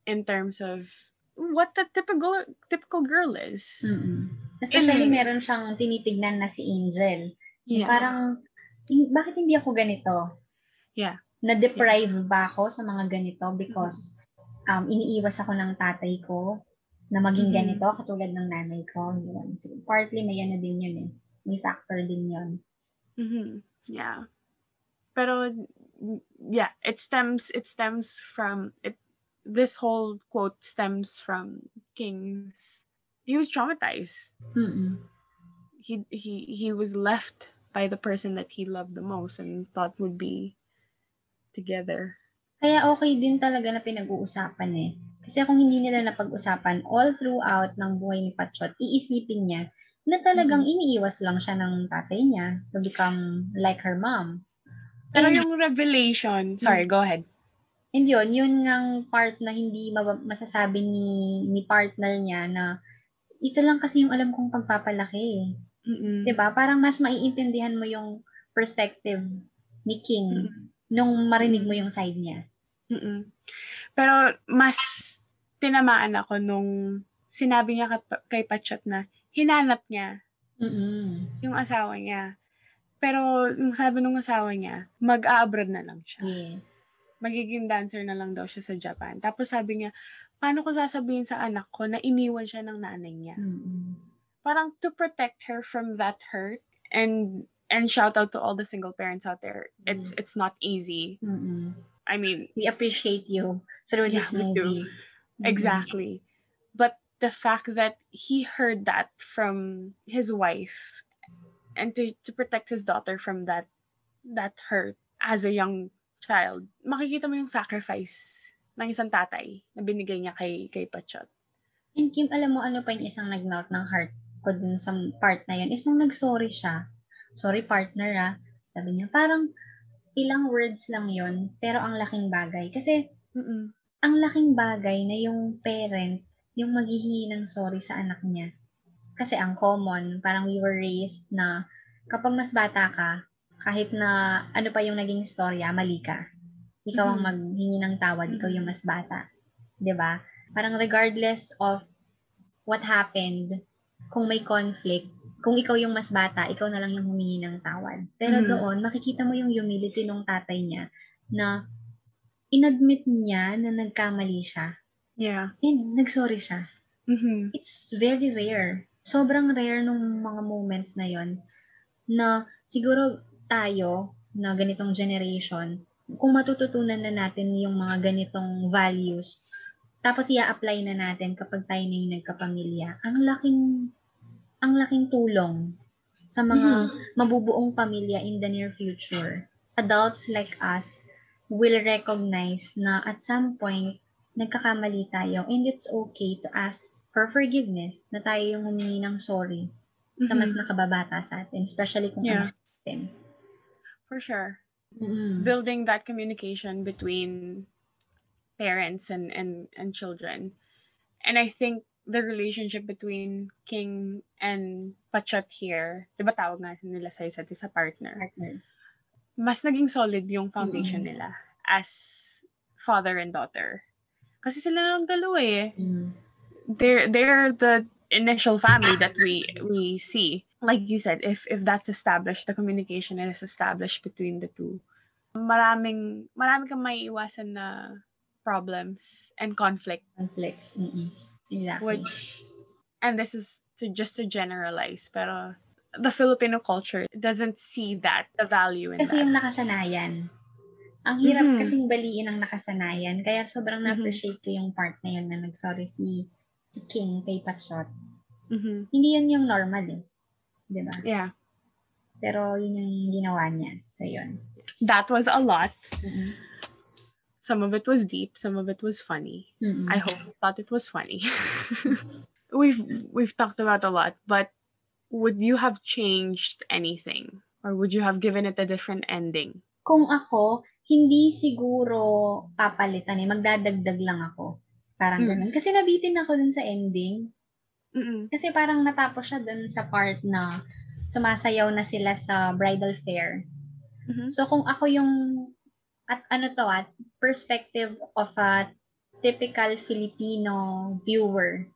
[0.07, 3.81] in terms of what the typical typical girl is.
[3.81, 4.29] Mm-mm.
[4.61, 7.35] Especially, In- meron siyang tinitignan na si Angel.
[7.67, 7.87] Yeah.
[7.87, 8.39] Parang,
[8.87, 10.39] "Hin- bakit hindi ako ganito?
[10.95, 11.19] Yeah.
[11.43, 14.15] Na-deprive ba ako sa mga ganito because
[14.71, 16.63] um, iniiwas ako ng tatay ko
[17.11, 17.57] na maging Mhm.
[17.59, 19.11] ganito katulad ng nanay ko.
[19.11, 19.59] Yun.
[19.59, 21.09] So, partly may ano din yun eh.
[21.43, 22.49] May factor din yun.
[23.13, 24.31] hmm Yeah.
[25.13, 25.51] Pero
[26.39, 28.97] yeah, it stems it stems from it
[29.45, 32.85] this whole quote stems from King's
[33.23, 34.31] he was traumatized.
[34.55, 34.99] Mm-mm.
[35.79, 39.99] He he he was left by the person that he loved the most and thought
[39.99, 40.55] would be
[41.53, 42.17] together.
[42.63, 44.91] Kaya okay din talaga na pinag-uusapan eh.
[45.23, 49.61] Kasi kung hindi nila napag-usapan all throughout ng buhay ni Patchot, iisipin niya
[50.03, 54.43] na talagang iniiwas lang siya ng tatay niya to become like her mom.
[55.15, 57.23] Pero And- yung revelation, sorry, go ahead.
[57.93, 61.07] And yun, yun ngang part na hindi mab- masasabi ni,
[61.45, 62.81] ni partner niya na
[63.37, 65.21] ito lang kasi yung alam kong pagpapalaki.
[65.21, 65.47] eh."
[65.83, 66.23] Mm-mm.
[66.25, 68.23] 'Di ba Parang mas maiintindihan mo yung
[68.55, 69.21] perspective
[69.83, 70.61] ni King Mm.
[70.89, 72.47] nung marinig mo yung side niya.
[72.89, 73.29] Mm-mm.
[73.93, 74.77] Pero mas
[75.59, 80.21] tinamaan ako nung sinabi niya kay, kay Pachot na hinanap niya
[80.61, 81.41] Mm-mm.
[81.41, 82.37] yung asawa niya.
[83.03, 86.23] Pero nung sabi nung asawa niya, mag-a-abroad na lang siya.
[86.23, 86.82] Yes.
[87.23, 89.23] Magiging dancer na lang daw siya sa Japan.
[89.23, 89.95] Tapos sabi niya,
[90.43, 93.39] paano ko sasabihin sa anak ko na iniwan siya ng nanay niya?
[93.39, 93.95] Mm-mm.
[94.43, 96.59] Parang to protect her from that hurt
[96.91, 99.71] and and shout out to all the single parents out there.
[99.87, 100.19] It's Yes.
[100.19, 101.23] it's not easy.
[101.23, 101.79] Mm-mm.
[102.03, 104.83] I mean, We appreciate you through Yeah, this movie.
[104.83, 105.47] Mm-mm.
[105.47, 106.19] Exactly.
[106.75, 111.07] But the fact that he heard that from his wife
[111.79, 113.71] and to, to protect his daughter from that
[114.27, 115.89] that hurt as a young
[116.23, 118.39] child, makikita mo yung sacrifice
[118.79, 121.27] ng isang tatay na binigay niya kay kay Pachot.
[121.93, 125.43] And Kim, alam mo ano pa yung isang nag-melt ng heart ko dun sa part
[125.45, 126.87] na yun is nung nag-sorry siya.
[127.35, 128.33] Sorry partner ah.
[128.71, 129.51] Sabi niya, parang
[130.17, 132.71] ilang words lang yon pero ang laking bagay.
[132.71, 133.75] Kasi Mm-mm.
[134.01, 138.53] ang laking bagay na yung parent yung maghihingi ng sorry sa anak niya.
[139.13, 141.65] Kasi ang common, parang we were raised na
[142.09, 143.25] kapag mas bata ka,
[143.63, 146.27] kahit na ano pa yung naging storya, mali ka.
[146.83, 147.27] Ikaw ang Mhm.
[147.27, 149.31] maghingi ng tawad, ikaw yung mas bata.
[149.79, 150.19] 'Di ba?
[150.51, 151.87] Parang regardless of
[152.67, 153.63] what happened,
[154.11, 155.07] kung may conflict,
[155.43, 158.03] kung ikaw yung mas bata, ikaw na lang yung humingi ng tawad.
[158.19, 158.47] Pero Mhm.
[158.51, 160.83] doon, makikita mo yung humility ng tatay niya
[161.31, 161.63] na
[162.53, 164.77] inadmit niya na nagkamali siya
[165.17, 165.57] Yeah.
[165.63, 166.69] and nagsorry siya.
[167.09, 167.51] Mhm.
[167.55, 168.87] It's very rare.
[169.03, 171.41] Sobrang rare nung mga moments na yon
[172.07, 173.23] na siguro
[173.53, 175.77] tayo na ganitong generation,
[176.17, 179.45] kung matututunan na natin yung mga ganitong values,
[180.01, 183.61] tapos i-apply na natin kapag tayo na yung nagkapamilya, ang laking
[184.57, 185.77] ang laking tulong
[186.25, 189.45] sa mga mabubuong pamilya in the near future.
[189.77, 191.05] Adults like us
[191.45, 194.01] will recognize na at some point
[194.33, 199.69] nagkakamali tayo and it's okay to ask for forgiveness na tayo yung humingi ng sorry
[200.25, 200.65] sa mas Mhm.
[200.65, 202.49] nakababata sa atin, especially kung Yeah.
[202.49, 203.22] anak natin.
[204.13, 204.61] For sure.
[204.93, 205.41] Mm-mm.
[205.41, 207.65] Building that communication between
[208.61, 210.53] parents and and and children.
[211.25, 217.09] And I think the relationship between King and Pachot here, di ba tawag nga nila
[217.09, 218.61] sa isa't isa partner, Partner.
[219.33, 221.09] mas naging solid yung foundation Mm.
[221.17, 221.33] nila
[221.65, 221.89] as
[222.77, 223.81] father and daughter.
[224.45, 225.73] Kasi sila lang dalawa eh.
[225.73, 226.13] Mm.
[226.69, 230.45] They're, they're the initial family that we we see.
[230.63, 234.79] Like you said, if if that's established, the communication is established between the two.
[235.35, 237.99] Maraming, maraming kang maiiwasan na
[238.47, 240.77] problems and conflict Conflicts.
[240.79, 241.11] Mm-mm.
[241.51, 241.83] Exactly.
[241.99, 242.43] which
[243.01, 245.55] and this is to just to generalize pero
[245.99, 249.21] the Filipino culture doesn't see that the value in Kasi that.
[249.25, 250.13] yung nakasanayan.
[251.03, 251.59] Ang hirap Mhm.
[251.59, 253.19] kasing baliin ang nakasanayan.
[253.27, 253.87] Kaya sobrang Mhm.
[253.91, 256.27] na-appreciate ko yung part na yun na nag-sorry si,
[256.71, 257.87] si King kay Patshot.
[258.49, 258.87] Mhm.
[258.91, 260.01] Hindi yun yung normal eh.
[260.73, 260.93] Di ba?
[261.05, 261.29] Yeah,
[262.17, 263.83] Pero yun yung ginawa niya.
[263.93, 264.41] So yun.
[264.81, 265.75] that was a lot.
[266.01, 266.33] Mm-mm.
[267.37, 269.51] Some of it was deep, some of it was funny.
[269.59, 269.91] Mm-mm.
[269.91, 271.19] I hope you thought it was funny.
[272.55, 272.79] we've
[273.11, 274.55] we've talked about a lot, but
[275.11, 279.61] would you have changed anything or would you have given it a different ending?
[279.83, 283.27] Kung ako, hindi siguro papalitan eh.
[283.27, 284.63] Magdadagdag lang ako.
[284.95, 285.29] Parang Mm.
[285.35, 285.51] ganun.
[285.51, 287.27] Kasi nabitin ako dun sa ending.
[287.93, 288.29] Mm-mm.
[288.33, 290.65] Kasi parang natapos siya dun sa part na
[291.09, 293.45] sumasayaw na sila sa bridal fair.
[294.09, 294.33] Mhm.
[294.33, 295.11] So kung ako yung
[296.09, 296.89] at ano to at
[297.21, 298.67] perspective of a
[299.23, 300.53] typical Filipino
[301.07, 301.69] viewer,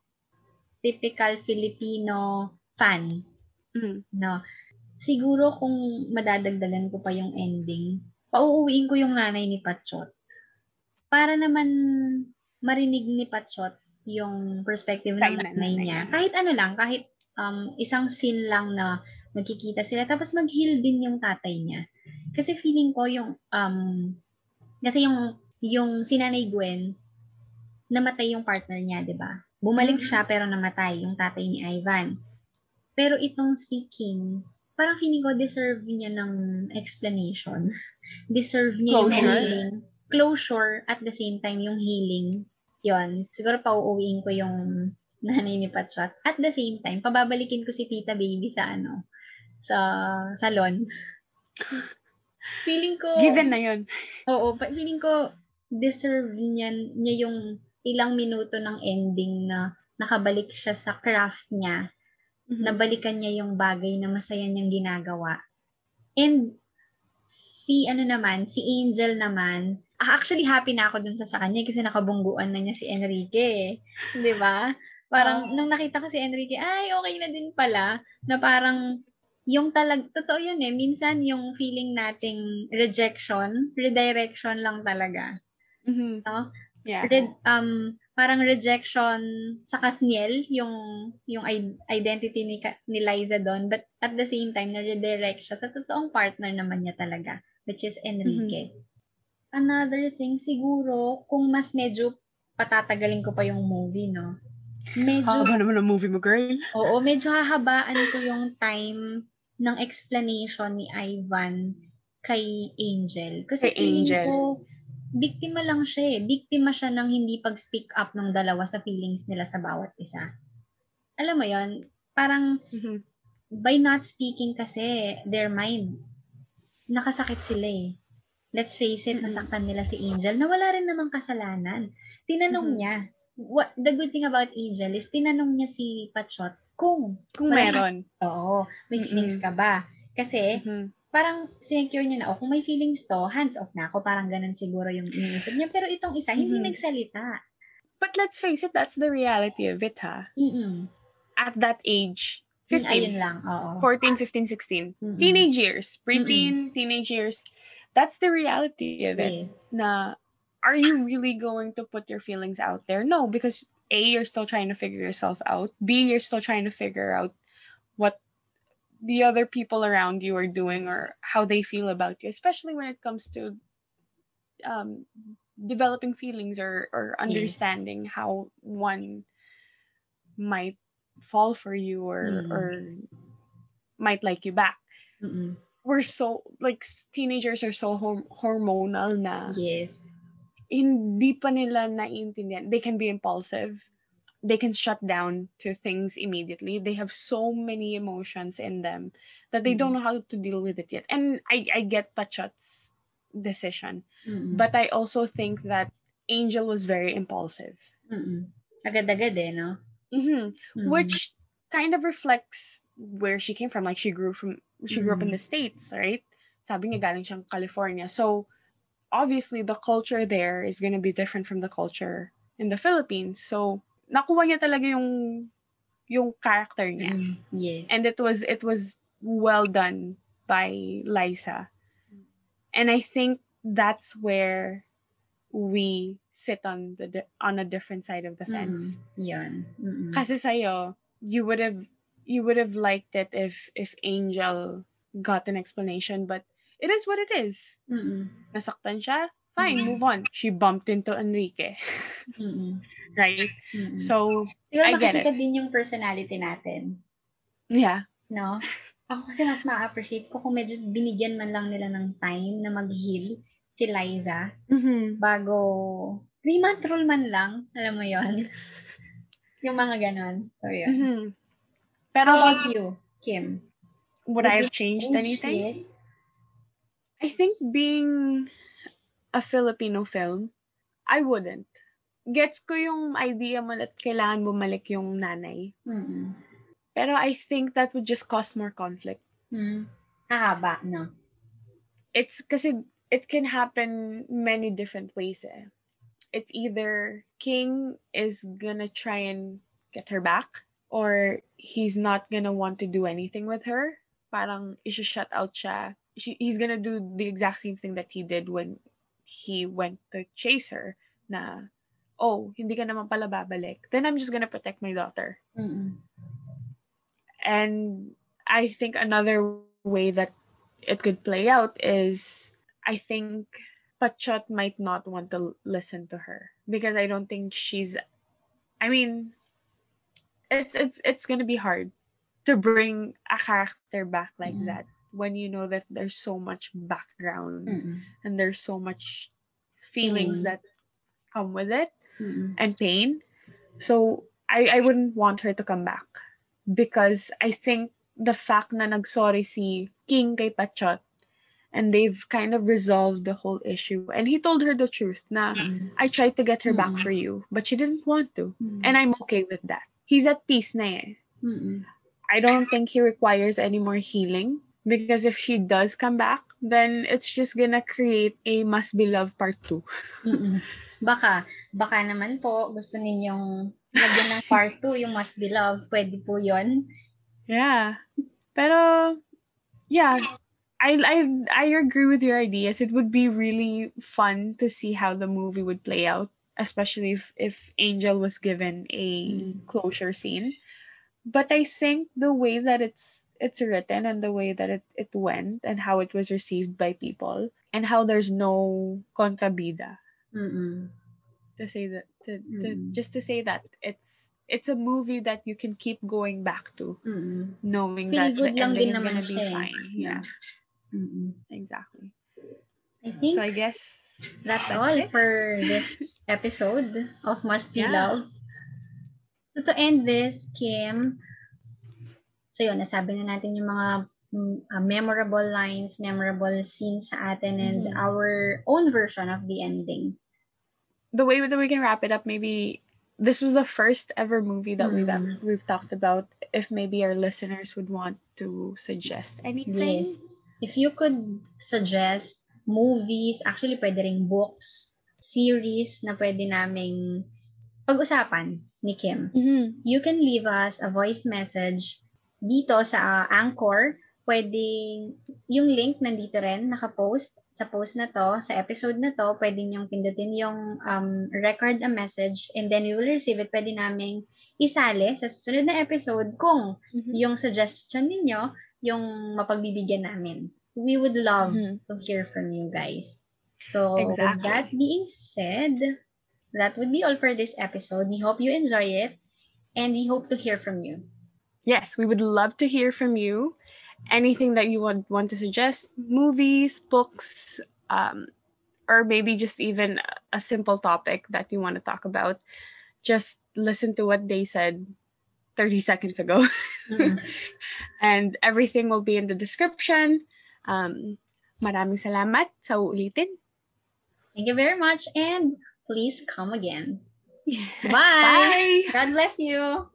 [0.83, 3.23] typical Filipino fan,
[3.77, 4.03] Mhm.
[4.17, 4.41] no.
[4.97, 8.01] Siguro kung madadagdagan ko pa yung ending,
[8.33, 10.09] pauuwiin ko yung nanay ni Patchot.
[11.07, 11.69] Para naman
[12.59, 13.77] marinig ni Patchot
[14.07, 15.99] yung perspective Side ng nanay nanay niya.
[16.07, 19.03] Kahit ano lang, kahit um, isang scene lang na
[19.37, 20.09] magkikita sila.
[20.09, 21.85] Tapos mag-heal din yung tatay niya.
[22.33, 23.77] Kasi feeling ko yung, um,
[24.81, 26.97] kasi yung, yung si Nanay Gwen,
[27.91, 29.45] namatay yung partner niya, di ba?
[29.61, 32.17] Bumalik siya pero namatay yung tatay ni Ivan.
[32.97, 34.41] Pero itong si King,
[34.73, 36.33] parang feeling ko deserve niya ng
[36.73, 37.69] explanation.
[38.33, 39.37] deserve niya yung Closure.
[39.37, 39.71] healing.
[40.07, 42.47] Closure at the same time yung healing.
[42.87, 44.55] Yon, siguro pauuwiin ko yung
[45.27, 46.13] nanay ni Patshot.
[46.23, 49.03] At the same time, pababalikin ko si Tita Baby sa ano,
[49.59, 49.77] sa
[50.39, 50.87] salon.
[52.65, 53.79] feeling ko, Given na yun.
[54.31, 55.33] oo, feeling ko,
[55.67, 61.91] deserve niya, niya yung ilang minuto ng ending na nakabalik siya sa craft niya
[62.47, 62.63] Mhm.
[62.63, 65.43] nabalikan niya yung bagay na masaya niyang ginagawa.
[66.15, 66.55] And
[67.19, 71.81] si ano naman, si Angel naman, actually happy na ako dun sa sa kanya kasi
[71.81, 73.37] nakabungguan na niya si Enrique.
[73.37, 73.71] eh.
[74.13, 74.71] 'Di ba?
[75.07, 75.51] Parang Ah.
[75.55, 78.99] nung nakita ko si Enrique, ay okay na din pala na parang
[79.47, 85.39] yung talag, totoo yun eh, minsan yung feeling nating rejection, redirection lang talaga.
[85.87, 86.27] Mhm.
[86.27, 86.51] No?
[86.83, 87.07] Yeah.
[87.07, 89.19] Red, um, parang rejection
[89.63, 90.71] sa Kathniel, yung,
[91.23, 91.47] yung
[91.87, 92.59] identity ni,
[92.91, 96.99] ni Liza doon, but at the same time, na-redirect siya sa totoong partner naman niya
[96.99, 98.71] talaga, which is Enrique.
[99.51, 102.19] Another thing, siguro, kung mas medyo
[102.59, 104.35] patatagalin ko pa yung movie, no?
[104.97, 106.51] Medyo, Haba naman ang movie mo, girl.
[106.75, 109.23] oo, medyo hahabaan ko yung time
[109.57, 111.79] ng explanation ni Ivan
[112.19, 113.47] kay Angel.
[113.47, 114.25] Kasi Kay Angel.
[114.27, 114.33] ko,
[115.15, 116.19] biktima lang siya eh.
[116.19, 120.35] Biktima siya ng hindi pag-speak up ng dalawa sa feelings nila sa bawat isa.
[121.15, 121.69] Alam mo yon
[122.11, 122.99] parang Mhm.
[123.47, 126.03] by not speaking kasi, their mind,
[126.85, 127.95] nakasakit sila eh.
[128.57, 131.93] Let's face it, nasaktan nila si Angel na wala rin namang kasalanan.
[132.25, 132.77] Tinanong Mhm.
[132.81, 132.93] niya,
[133.37, 138.09] what, the good thing about Angel is tinanong niya si Pachot kung, Kung meron.
[138.17, 139.05] oo, may Mm-mm.
[139.05, 139.85] feelings ka ba?
[140.17, 140.89] Kasi, Mhm.
[141.13, 144.01] parang sinecure niya na, oh, kung may feelings to, hands off na ako.
[144.01, 145.69] Parang ganun siguro yung iniisip niya.
[145.69, 146.73] Pero itong isa, hindi Mhm.
[146.73, 147.45] nagsalita.
[148.01, 150.33] But let's face it, that's the reality of it, ha?
[150.33, 150.89] Mm-mm.
[151.37, 153.79] At that age, Ayun 15, lang, oo.
[153.79, 154.97] 14, 15, 16.
[154.99, 155.15] Mm-mm.
[155.15, 157.45] Teenage years, preteen, teenage years.
[157.97, 159.33] That's the reality of it.
[159.49, 159.73] Yes.
[159.73, 160.13] Na,
[160.61, 163.01] are you really going to put your feelings out there?
[163.03, 165.73] No, because A, you're still trying to figure yourself out.
[165.81, 167.33] B, you're still trying to figure out
[167.97, 168.21] what
[169.01, 172.85] the other people around you are doing or how they feel about you, especially when
[172.87, 173.57] it comes to
[174.65, 175.05] um,
[175.57, 179.25] developing feelings or, or understanding how one
[180.37, 180.77] might
[181.21, 182.51] fall for you or Mm.
[182.51, 182.63] or
[183.97, 184.77] might like you back.
[185.21, 185.57] Mm-mm.
[185.87, 186.83] We're so like
[187.15, 189.87] teenagers are so horm- hormonal na Yes.
[190.67, 192.67] hindi pa nila naiintindihan.
[192.67, 193.87] They can be impulsive.
[194.43, 196.77] They can shut down to things immediately.
[196.77, 199.11] They have so many emotions in them
[199.51, 201.07] that they don't know how to deal with it yet.
[201.09, 202.91] And I, I get Pachot's
[203.31, 204.03] decision.
[204.27, 204.55] Mm-mm.
[204.59, 205.91] But I also think that
[206.29, 207.95] Angel was very impulsive.
[208.11, 208.51] Mm-mm.
[208.85, 209.77] Agad-agad eh, no?
[210.11, 210.87] hmm Mm.
[210.91, 211.33] Which
[211.71, 213.83] kind of reflects where she came from.
[213.83, 215.37] Like she grew from she grew up in Mhm.
[215.39, 216.21] the States, right?
[216.61, 218.05] Sabi niya galing siyang California.
[218.05, 218.45] So
[219.09, 223.41] obviously the culture there is gonna be different from the culture in the Philippines.
[223.41, 225.49] So nakuha niya talaga yung
[226.07, 227.15] yung character niya.
[227.15, 227.33] Mm.
[227.55, 227.83] Yes.
[227.89, 231.71] And it was it was well done by Liza.
[232.75, 234.85] And I think that's where
[235.51, 238.99] we sit on the on a different side of the fence.
[239.17, 239.25] Mm.
[239.25, 239.51] Yun.
[239.81, 240.11] Mm-mm.
[240.13, 241.87] Kasi sa'yo, you would have
[242.27, 244.83] you would have liked it if if Angel
[245.15, 246.43] got an explanation, but
[246.77, 247.79] it is what it is.
[247.87, 248.27] Mm-mm.
[248.51, 249.87] Nasaktan siya, fine, Mm.
[249.87, 250.19] move on.
[250.29, 251.79] She bumped into Enrique,
[252.35, 252.83] Mm-mm.
[253.17, 253.49] right?
[253.73, 253.97] Mm-mm.
[253.97, 256.99] So, Siguro I get makikita din yung personality natin.
[257.71, 258.05] yeah.
[258.27, 258.59] No?
[259.07, 263.39] Ako kasi mas ma-appreciate ko kung medyo binigyan man lang nila ng time na mag-heal
[263.71, 265.15] si Liza Mm-hmm.
[265.15, 265.55] bago
[266.43, 267.51] three-month rule man lang.
[267.71, 268.35] Alam mo yon
[269.65, 270.51] Yung mga ganon.
[270.59, 270.91] So, yun.
[270.91, 271.23] Mm-hmm.
[272.17, 273.61] How Pero, about you, Kim?
[274.27, 275.71] would I have changed anything?
[275.71, 275.95] Yes.
[277.23, 278.49] I think being
[279.33, 280.51] a Filipino film,
[281.07, 281.65] I wouldn't.
[282.27, 285.71] Gets ko yung idea mo that kailangan bumalik yung nanay.
[285.87, 286.35] Mm-mm.
[286.91, 289.23] Pero I think that would just cause more conflict.
[289.53, 289.87] Mm.
[290.29, 291.07] Hahaba, no?
[292.11, 295.71] It's kasi it can happen many different ways eh.
[296.35, 299.63] It's either King is gonna try and
[299.95, 303.99] get her back or he's not gonna want to do anything with her.
[304.31, 305.95] Parang i-shut out siya.
[306.17, 308.79] She, he's gonna do the exact same thing that he did when
[309.23, 310.95] he went to chase her
[311.29, 311.67] na
[312.17, 313.85] oh, hindi ka naman pala babalik.
[313.91, 315.37] Then I'm just gonna protect my daughter.
[315.53, 316.01] Mm-mm.
[317.45, 318.11] And
[318.47, 319.43] I think another
[319.83, 320.33] way that
[320.81, 322.51] it could play out is
[322.85, 323.47] I think
[324.01, 327.97] Pachot might not want to listen to her because I don't think she's
[328.79, 329.33] I mean
[330.49, 331.91] it's it's it's going to be hard
[332.45, 334.65] to bring a character back like Mhm.
[334.71, 337.99] that when you know that there's so much background Mm-mm.
[338.23, 339.29] and there's so much
[339.79, 340.43] feelings Pain.
[340.43, 340.61] that
[341.33, 341.89] come with it
[342.19, 342.55] Mm-mm.
[342.57, 343.21] and pain.
[343.79, 346.07] So I I wouldn't want her to come back
[346.67, 350.99] because I think the fact na nagsorry si King kay Pachot
[351.75, 354.07] and they've kind of resolved the whole issue.
[354.15, 355.91] And he told her the truth na Mm-mm.
[355.99, 357.01] I tried to get her back Mm.
[357.03, 358.55] for you, but she didn't want to.
[358.57, 358.81] Mm-mm.
[358.87, 359.85] And I'm okay with that.
[360.07, 361.19] He's at peace na eh.
[361.43, 361.83] Mm-mm.
[362.31, 367.03] I don't think he requires any more healing because if she does come back, then
[367.11, 369.83] it's just gonna create a must be love part 2.
[370.25, 370.63] Mm-mm.
[371.03, 371.45] Baka,
[371.75, 375.85] baka naman po gusto ninyong lagyan ng part 2 yung must be love.
[375.91, 376.87] Pwede po yon
[377.45, 378.01] Yeah.
[378.57, 379.13] Pero
[379.87, 380.17] yeah,
[380.81, 381.15] I I
[381.49, 382.81] I agree with your ideas.
[382.81, 387.33] It would be really fun to see how the movie would play out, especially if
[387.37, 389.65] if Angel was given a Mm.
[389.67, 390.57] closure scene.
[391.27, 395.11] But I think the way that it's it's written and the way that it, it
[395.13, 399.99] went and how it was received by people and how there's no contrabida
[400.33, 400.89] Mm-mm.
[401.57, 402.91] to say that to, to Mm.
[402.91, 406.97] just to say that it's it's a movie that you can keep going back to
[407.05, 407.59] Mm-mm.
[407.61, 409.51] knowing Feel that the ending is gonna be siya eh.
[409.53, 410.21] fine yeah
[410.95, 411.35] Mm-mm.
[411.51, 412.09] exactly
[413.07, 413.77] I think so i guess
[414.43, 415.11] that's, that's all it.
[415.11, 415.95] for this
[416.27, 417.91] episode of Must Be Yeah.
[417.93, 418.27] Love.
[419.53, 421.17] So to end this, Kim,
[422.49, 423.89] so yun, nasabi na natin yung mga
[424.73, 427.97] uh, memorable lines, memorable scenes sa atin and Mhm.
[427.97, 430.17] our own version of the ending.
[431.13, 432.83] the way that we can wrap it up maybe
[433.17, 435.41] this was the first ever movie that we've Mm.
[435.41, 440.19] we've talked about if maybe our listeners would want to suggest anything
[440.61, 442.37] If you could suggest
[442.67, 447.23] movies, actually pwede rin books, series na pwede naming
[447.87, 449.31] pag-usapan ni Kim.
[449.31, 449.81] Mhm.
[449.87, 452.03] You can leave us a voice message
[452.37, 453.97] dito sa uh, Anchor.
[454.27, 455.15] Pwedeng,
[455.47, 459.87] yung link nandito rin, nakapost sa post na to, sa episode na to, pwede niyong
[459.87, 463.47] pindutin yung um, record a message and then we will receive it.
[463.47, 464.27] Pwede naming
[464.59, 467.15] isali sa susunod na episode kung Mhm.
[467.15, 468.51] yung suggestion ninyo,
[468.83, 470.51] yung mapagbibigyan namin.
[470.77, 471.81] We would love Mhm.
[471.89, 473.25] to hear from you guys.
[473.65, 474.37] So, Exactly.
[474.37, 475.99] with that being said,
[476.53, 478.07] that would be all for this episode.
[478.07, 479.17] We hope you enjoy it
[479.75, 481.03] and we hope to hear from you.
[481.65, 483.53] yes we would love to hear from you
[484.09, 487.59] anything that you would want to suggest movies books
[487.89, 488.27] um,
[488.87, 489.99] or maybe just even
[490.33, 492.41] a simple topic that you want to talk about
[493.03, 494.85] just listen to what they said
[495.57, 496.45] 30 seconds ago
[496.91, 497.19] Mm.
[498.01, 500.23] and everything will be in the description
[500.67, 501.17] um,
[501.63, 503.31] maraming salamat sa uulitin
[504.37, 505.57] Thank you very much and
[505.89, 507.01] please come again.
[507.81, 507.89] Bye!
[507.89, 508.85] Bye.
[508.93, 509.89] God bless you.